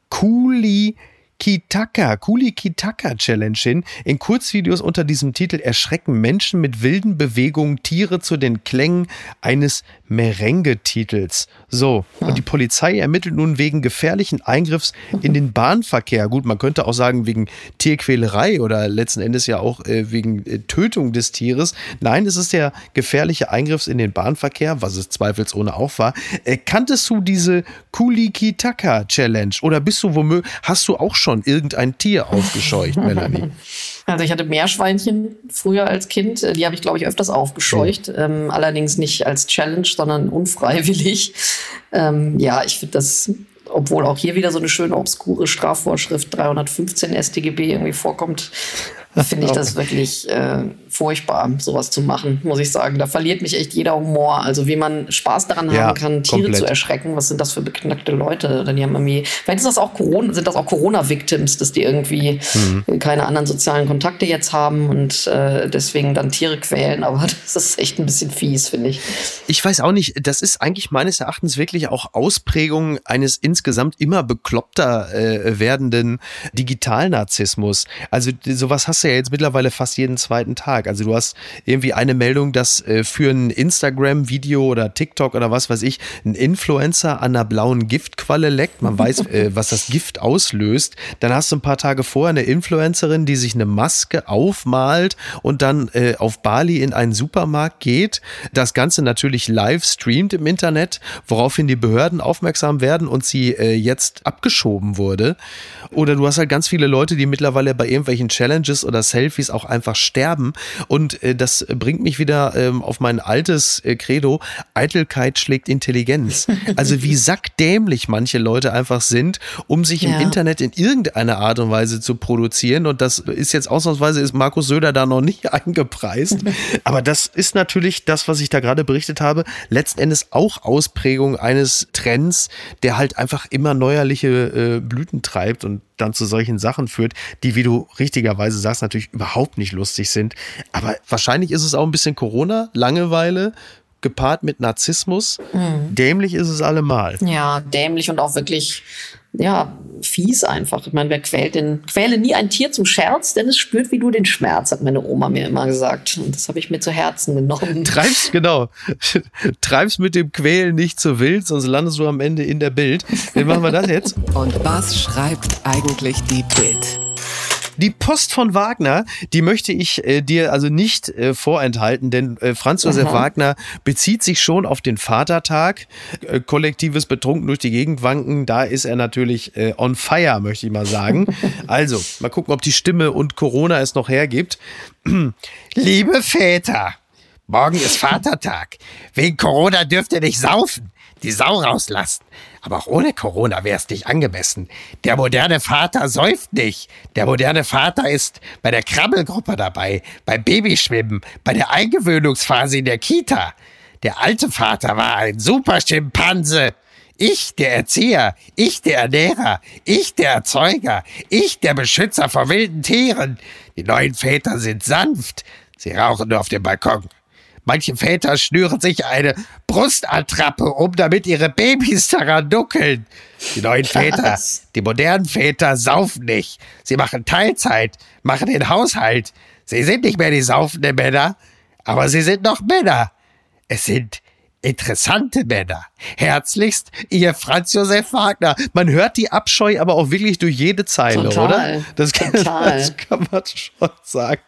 Kuli 0.09 0.97
Kitaka, 1.41 2.17
Kuli 2.19 2.53
Kitaka 2.53 3.17
Challenge 3.17 3.59
hin. 3.59 3.85
In 4.05 4.19
Kurzvideos 4.19 4.81
unter 4.81 5.05
diesem 5.05 5.33
Titel 5.33 5.57
erschrecken 5.57 6.21
Menschen 6.21 6.61
mit 6.61 6.83
wilden 6.83 7.17
Bewegungen 7.17 7.83
Tiere 7.83 8.21
zu 8.21 8.37
den 8.37 8.63
Klängen 8.63 9.09
eines 9.41 9.83
Merengue-Titels. 10.11 11.47
So, 11.69 12.05
und 12.19 12.37
die 12.37 12.43
Polizei 12.43 12.99
ermittelt 12.99 13.35
nun 13.35 13.59
wegen 13.59 13.81
gefährlichen 13.81 14.43
Eingriffs 14.43 14.93
in 15.23 15.33
den 15.33 15.53
Bahnverkehr. 15.53 16.29
Gut, 16.29 16.45
man 16.45 16.59
könnte 16.59 16.87
auch 16.87 16.93
sagen 16.93 17.27
wegen 17.27 17.47
Tierquälerei 17.79 18.61
oder 18.61 18.89
letzten 18.89 19.21
Endes 19.21 19.47
ja 19.47 19.61
auch 19.61 19.85
äh, 19.87 20.11
wegen 20.11 20.45
äh, 20.47 20.59
Tötung 20.59 21.13
des 21.13 21.31
Tieres. 21.33 21.75
Nein, 22.01 22.27
es 22.27 22.37
ist 22.37 22.53
der 22.53 22.73
gefährliche 22.93 23.51
Eingriff 23.51 23.87
in 23.87 23.99
den 23.99 24.13
Bahnverkehr, 24.13 24.83
was 24.83 24.97
es 24.97 25.09
zweifelsohne 25.09 25.75
auch 25.75 25.99
war. 25.99 26.13
Äh, 26.45 26.57
kanntest 26.57 27.09
du 27.09 27.21
diese 27.21 27.65
Kuli 27.93 28.31
Kitaka 28.31 29.05
Challenge 29.05 29.55
oder 29.63 29.81
bist 29.81 30.03
du 30.03 30.15
womöglich, 30.15 30.53
hast 30.65 30.89
du 30.89 30.97
auch 30.97 31.15
schon 31.15 31.43
irgendein 31.45 31.97
Tier 31.97 32.29
aufgescheucht, 32.31 32.97
Melanie? 32.97 33.51
Also 34.07 34.25
ich 34.25 34.33
hatte 34.33 34.45
Meerschweinchen 34.45 35.37
früher 35.51 35.87
als 35.87 36.09
Kind. 36.09 36.57
Die 36.57 36.65
habe 36.65 36.75
ich, 36.75 36.81
glaube 36.81 36.99
ich, 36.99 37.07
öfters 37.07 37.31
aufgescheucht. 37.31 38.09
Oh. 38.09 38.19
Ähm, 38.19 38.51
allerdings 38.51 38.99
nicht 38.99 39.27
als 39.27 39.47
Challenge, 39.47 39.87
sondern 39.87 40.29
unfreiwillig. 40.29 41.35
Ähm, 41.93 42.39
ja, 42.39 42.63
ich 42.65 42.79
finde 42.79 42.93
das 42.93 43.33
obwohl 43.73 44.05
auch 44.05 44.19
hier 44.19 44.35
wieder 44.35 44.51
so 44.51 44.59
eine 44.59 44.69
schöne 44.69 44.97
obskure 44.97 45.47
Strafvorschrift 45.47 46.37
315 46.37 47.21
StGB 47.21 47.73
irgendwie 47.73 47.93
vorkommt, 47.93 48.51
finde 49.17 49.47
ich 49.47 49.53
das 49.53 49.77
wirklich 49.77 50.29
äh, 50.29 50.65
furchtbar, 50.91 51.51
sowas 51.59 51.91
zu 51.91 52.03
machen, 52.03 52.41
muss 52.43 52.59
ich 52.59 52.71
sagen. 52.71 52.99
Da 52.99 53.07
verliert 53.07 53.43
mich 53.43 53.59
echt 53.59 53.73
jeder 53.73 53.97
Humor. 53.97 54.45
Also 54.45 54.67
wie 54.67 54.77
man 54.77 55.11
Spaß 55.11 55.47
daran 55.49 55.71
ja, 55.71 55.89
haben 55.89 55.95
kann, 55.95 56.23
Tiere 56.23 56.43
komplett. 56.43 56.57
zu 56.57 56.67
erschrecken. 56.67 57.17
Was 57.17 57.29
sind 57.29 57.41
das 57.41 57.53
für 57.53 57.63
beknackte 57.63 58.13
Leute? 58.13 58.65
Dann 58.65 58.77
die 58.77 58.83
haben 58.83 58.95
irgendwie, 58.95 59.25
vielleicht 59.25 59.59
ist 59.59 59.67
das 59.67 59.79
auch 59.79 59.95
Corona, 59.95 60.33
sind 60.33 60.47
das 60.47 60.57
auch 60.57 60.67
Corona-Victims, 60.67 61.59
dass 61.59 61.73
die 61.73 61.83
irgendwie 61.83 62.41
mhm. 62.55 62.99
keine 62.99 63.27
anderen 63.27 63.47
sozialen 63.47 63.87
Kontakte 63.87 64.27
jetzt 64.27 64.53
haben 64.53 64.89
und 64.89 65.27
äh, 65.27 65.69
deswegen 65.71 66.15
dann 66.15 66.31
Tiere 66.31 66.59
quälen. 66.59 67.05
Aber 67.05 67.27
das 67.43 67.57
ist 67.57 67.79
echt 67.79 67.99
ein 67.99 68.07
bisschen 68.07 68.31
fies, 68.31 68.69
finde 68.69 68.91
ich. 68.91 69.01
Ich 69.47 69.65
weiß 69.65 69.81
auch 69.81 69.93
nicht, 69.93 70.27
das 70.27 70.43
ist 70.43 70.61
eigentlich 70.61 70.91
meines 70.91 71.21
Erachtens 71.21 71.57
wirklich 71.57 71.89
auch 71.89 72.15
Ausprägung 72.15 72.99
eines 73.05 73.37
insgesamt 73.37 73.95
immer 74.01 74.23
bekloppter 74.23 75.13
äh, 75.15 75.59
werdenden 75.59 76.19
Digitalnarzissmus. 76.53 77.87
Also 78.11 78.31
sowas 78.45 78.89
hast 78.89 79.05
du 79.05 79.09
ja 79.09 79.15
jetzt 79.15 79.31
mittlerweile 79.31 79.71
fast 79.71 79.97
jeden 79.97 80.17
zweiten 80.17 80.55
Tag. 80.55 80.80
Also 80.89 81.05
du 81.05 81.15
hast 81.15 81.37
irgendwie 81.65 81.93
eine 81.93 82.15
Meldung, 82.15 82.53
dass 82.53 82.81
äh, 82.87 83.05
für 83.05 83.31
ein 83.31 83.51
Instagram-Video 83.51 84.65
oder 84.65 84.95
TikTok 84.95 85.35
oder 85.35 85.51
was 85.51 85.71
weiß 85.71 85.83
ich, 85.83 85.99
ein 86.25 86.35
Influencer 86.35 87.23
an 87.23 87.37
einer 87.37 87.45
blauen 87.45 87.89
Giftqualle 87.89 88.49
leckt. 88.49 88.83
Man 88.83 88.99
weiß, 88.99 89.27
äh, 89.27 89.51
was 89.55 89.71
das 89.71 89.87
Gift 89.87 90.21
auslöst. 90.21 90.97
Dann 91.21 91.33
hast 91.33 91.53
du 91.53 91.57
ein 91.57 91.61
paar 91.61 91.77
Tage 91.77 92.03
vorher 92.05 92.31
eine 92.31 92.43
Influencerin, 92.43 93.27
die 93.27 93.37
sich 93.37 93.55
eine 93.55 93.67
Maske 93.67 94.29
aufmalt 94.29 95.17
und 95.43 95.63
dann 95.63 95.89
äh, 95.93 96.17
auf 96.17 96.43
Bali 96.43 96.83
in 96.83 96.93
einen 96.93 97.13
Supermarkt 97.13 97.81
geht. 97.81 98.21
Das 98.53 98.75
Ganze 98.75 99.03
natürlich 99.03 99.49
live 99.49 99.85
streamt 99.85 100.33
im 100.33 100.47
Internet, 100.47 101.01
woraufhin 101.27 101.67
die 101.67 101.77
Behörden 101.77 102.21
aufmerksam 102.21 102.81
werden 102.81 103.09
und 103.09 103.25
sie 103.25 103.53
äh, 103.53 103.75
jetzt 103.75 104.27
abgeschoben 104.27 104.97
wurde. 104.97 105.37
Oder 105.93 106.15
du 106.15 106.27
hast 106.27 106.39
halt 106.39 106.49
ganz 106.49 106.69
viele 106.69 106.87
Leute, 106.87 107.17
die 107.17 107.27
mittlerweile 107.27 107.75
bei 107.75 107.87
irgendwelchen 107.87 108.29
Challenges 108.29 108.85
oder 108.85 109.03
Selfies 109.03 109.51
auch 109.51 109.65
einfach 109.65 109.97
sterben. 109.97 110.53
Und 110.89 111.23
äh, 111.23 111.35
das 111.35 111.67
bringt 111.69 112.01
mich 112.01 112.19
wieder 112.19 112.55
ähm, 112.57 112.83
auf 112.83 113.01
mein 113.01 113.21
altes 113.21 113.81
äh, 113.85 113.97
Credo, 113.97 114.41
Eitelkeit 114.75 115.39
schlägt 115.39 115.69
Intelligenz. 115.69 116.47
Also 116.77 117.03
wie 117.03 117.17
sackdämlich 117.17 118.09
manche 118.09 118.39
Leute 118.39 118.73
einfach 118.73 119.01
sind, 119.01 119.39
um 119.67 119.85
sich 119.85 120.03
ja. 120.03 120.15
im 120.15 120.21
Internet 120.21 120.61
in 120.61 120.73
irgendeiner 120.73 121.39
Art 121.39 121.59
und 121.59 121.71
Weise 121.71 122.01
zu 122.01 122.15
produzieren. 122.15 122.87
Und 122.87 123.01
das 123.01 123.19
ist 123.19 123.53
jetzt 123.53 123.69
ausnahmsweise, 123.69 124.21
ist 124.21 124.33
Markus 124.33 124.69
Söder 124.69 124.93
da 124.93 125.05
noch 125.05 125.21
nicht 125.21 125.53
eingepreist. 125.53 126.39
Aber 126.85 127.03
das 127.03 127.27
ist 127.27 127.55
natürlich 127.55 128.05
das, 128.05 128.29
was 128.29 128.41
ich 128.41 128.51
da 128.51 128.61
gerade 128.61 128.85
berichtet 128.85 129.21
habe, 129.21 129.45
letzten 129.69 130.01
Endes 130.01 130.29
auch 130.31 130.63
Ausprägung 130.63 131.37
eines 131.37 131.89
Trends, 131.93 132.49
der 132.83 132.97
halt 132.97 133.19
einfach 133.19 133.47
immer 133.51 133.75
neuerliche 133.75 134.29
äh, 134.29 134.81
Blüten 134.81 135.23
treibt 135.23 135.65
und 135.65 135.83
dann 136.01 136.13
zu 136.13 136.27
solchen 136.27 136.59
Sachen 136.59 136.89
führt, 136.89 137.15
die, 137.43 137.55
wie 137.55 137.63
du 137.63 137.89
richtigerweise 137.99 138.59
sagst, 138.59 138.83
natürlich 138.83 139.13
überhaupt 139.13 139.59
nicht 139.59 139.73
lustig 139.73 140.11
sind. 140.11 140.35
Aber 140.73 140.97
wahrscheinlich 141.09 141.51
ist 141.51 141.65
es 141.65 141.75
auch 141.75 141.85
ein 141.85 141.91
bisschen 141.91 142.15
Corona, 142.15 142.71
Langeweile, 142.73 143.53
gepaart 144.01 144.43
mit 144.43 144.61
Narzissmus. 144.61 145.39
Mhm. 145.53 145.95
Dämlich 145.95 146.35
ist 146.35 146.49
es 146.49 146.63
allemal. 146.63 147.19
Ja, 147.21 147.61
dämlich 147.61 148.11
und 148.11 148.19
auch 148.19 148.35
wirklich 148.35 148.83
ja, 149.33 149.73
fies 150.03 150.45
einfach. 150.45 150.87
Ich 150.87 150.93
meine, 150.93 151.11
wer 151.11 151.21
quält 151.21 151.55
denn, 151.55 151.83
quäle 151.87 152.19
nie 152.19 152.35
ein 152.35 152.51
Tier 152.51 152.73
zum 152.73 152.85
Scherz, 152.85 153.35
denn 153.35 153.49
es 153.49 153.57
spürt 153.57 153.93
wie 153.93 153.99
du 153.99 154.11
den 154.11 154.25
Schmerz, 154.25 154.73
hat 154.73 154.83
meine 154.83 155.03
Oma 155.05 155.29
mir 155.29 155.47
immer 155.47 155.67
gesagt. 155.67 156.19
Und 156.19 156.35
das 156.35 156.49
habe 156.49 156.59
ich 156.59 156.71
mir 156.71 156.81
zu 156.81 156.91
Herzen 156.91 157.37
genommen. 157.37 157.85
Treibst, 157.85 158.33
genau. 158.33 158.69
Treibst 159.61 159.99
mit 159.99 160.15
dem 160.15 160.33
Quälen 160.33 160.75
nicht 160.75 160.99
zu 160.99 161.21
wild, 161.21 161.47
sonst 161.47 161.67
landest 161.67 161.99
du 161.99 162.09
am 162.09 162.21
Ende 162.21 162.43
in 162.43 162.61
der 162.61 162.71
Bild. 162.71 163.05
Wie 163.35 163.45
machen 163.45 163.63
wir 163.63 163.73
das 163.73 163.89
jetzt? 163.89 164.17
Und 164.35 164.65
was 164.65 164.99
schreibt 164.99 165.61
eigentlich 165.65 166.17
die 166.25 166.45
Bild? 166.57 167.01
Die 167.81 167.89
Post 167.89 168.35
von 168.35 168.53
Wagner, 168.53 169.07
die 169.33 169.41
möchte 169.41 169.73
ich 169.73 170.05
äh, 170.05 170.21
dir 170.21 170.53
also 170.53 170.69
nicht 170.69 171.09
äh, 171.09 171.33
vorenthalten, 171.33 172.11
denn 172.11 172.37
äh, 172.37 172.55
Franz 172.55 172.85
Josef 172.85 173.07
Aha. 173.07 173.15
Wagner 173.15 173.57
bezieht 173.85 174.23
sich 174.23 174.43
schon 174.43 174.67
auf 174.67 174.83
den 174.83 174.99
Vatertag. 174.99 175.87
Äh, 176.27 176.41
kollektives 176.41 177.07
Betrunken 177.07 177.47
durch 177.47 177.59
die 177.59 177.71
Gegend 177.71 178.03
wanken, 178.03 178.45
da 178.45 178.65
ist 178.65 178.85
er 178.85 178.97
natürlich 178.97 179.57
äh, 179.57 179.73
on 179.79 179.95
fire, 179.95 180.41
möchte 180.41 180.67
ich 180.67 180.73
mal 180.73 180.85
sagen. 180.85 181.35
also, 181.69 181.99
mal 182.21 182.29
gucken, 182.29 182.53
ob 182.53 182.61
die 182.61 182.73
Stimme 182.73 183.13
und 183.13 183.37
Corona 183.37 183.81
es 183.81 183.95
noch 183.95 184.11
hergibt. 184.11 184.59
Liebe 185.75 186.23
Väter, 186.23 186.97
morgen 187.47 187.77
ist 187.77 187.97
Vatertag. 187.97 188.77
Wegen 189.15 189.39
Corona 189.39 189.85
dürft 189.85 190.13
ihr 190.13 190.21
nicht 190.21 190.39
saufen, 190.39 190.93
die 191.23 191.33
Sau 191.33 191.61
rauslassen. 191.61 192.25
Aber 192.63 192.79
auch 192.79 192.87
ohne 192.87 193.13
Corona 193.13 193.65
wäre 193.65 193.77
es 193.77 193.89
nicht 193.89 194.07
angemessen. 194.07 194.69
Der 195.05 195.17
moderne 195.17 195.61
Vater 195.61 196.09
säuft 196.09 196.53
nicht. 196.53 196.91
Der 197.17 197.27
moderne 197.27 197.65
Vater 197.65 198.09
ist 198.09 198.41
bei 198.63 198.71
der 198.71 198.83
Krabbelgruppe 198.83 199.57
dabei, 199.57 200.03
beim 200.27 200.43
Babyschwimmen, 200.43 201.21
bei 201.45 201.53
der 201.55 201.71
Eingewöhnungsphase 201.71 202.79
in 202.79 202.85
der 202.85 202.99
Kita. 202.99 203.55
Der 204.03 204.21
alte 204.21 204.51
Vater 204.51 204.97
war 204.97 205.17
ein 205.17 205.39
super 205.39 205.81
Schimpanse. 205.81 206.75
Ich, 207.17 207.55
der 207.55 207.75
Erzieher, 207.77 208.35
ich, 208.57 208.81
der 208.81 208.99
Ernährer, 209.01 209.61
ich, 209.85 210.15
der 210.15 210.33
Erzeuger, 210.33 211.05
ich, 211.29 211.61
der 211.61 211.75
Beschützer 211.75 212.31
vor 212.31 212.49
wilden 212.49 212.83
Tieren. 212.83 213.39
Die 213.77 213.85
neuen 213.85 214.15
Väter 214.15 214.59
sind 214.59 214.83
sanft. 214.83 215.45
Sie 215.77 215.93
rauchen 215.93 216.31
nur 216.31 216.41
auf 216.41 216.49
dem 216.49 216.63
Balkon. 216.63 217.05
Manche 217.65 217.95
Väter 217.97 218.37
schnüren 218.37 218.81
sich 218.81 219.05
eine 219.05 219.35
Brustattrappe 219.67 220.65
um, 220.65 220.95
damit 220.97 221.27
ihre 221.27 221.49
Babys 221.49 222.09
daran 222.09 222.49
duckeln. 222.51 223.07
Die 223.55 223.61
neuen 223.61 223.85
Väter, 223.87 224.39
die 224.75 224.83
modernen 224.83 225.27
Väter 225.27 225.77
saufen 225.77 226.25
nicht. 226.25 226.61
Sie 226.83 226.97
machen 226.97 227.25
Teilzeit, 227.25 227.97
machen 228.23 228.47
den 228.47 228.69
Haushalt. 228.69 229.33
Sie 229.65 229.85
sind 229.85 230.05
nicht 230.05 230.19
mehr 230.19 230.31
die 230.31 230.43
saufenden 230.43 230.97
Männer, 230.97 231.37
aber 231.85 232.09
sie 232.09 232.23
sind 232.23 232.43
noch 232.43 232.61
Männer. 232.61 233.13
Es 233.69 233.85
sind 233.85 234.21
interessante 234.63 235.45
Männer. 235.45 235.87
Herzlichst, 236.17 236.91
ihr 237.09 237.35
Franz 237.35 237.73
Josef 237.73 238.13
Wagner. 238.13 238.57
Man 238.73 238.89
hört 238.91 239.17
die 239.17 239.33
Abscheu 239.33 239.81
aber 239.81 239.95
auch 239.95 240.11
wirklich 240.11 240.39
durch 240.39 240.57
jede 240.57 240.85
Zeile, 240.85 241.29
Total. 241.31 241.77
oder? 241.77 241.85
Das 241.97 242.13
kann, 242.13 242.33
Total. 242.35 242.79
das 242.79 242.97
kann 242.97 243.27
man 243.31 243.43
schon 243.47 243.91
sagen. 244.03 244.43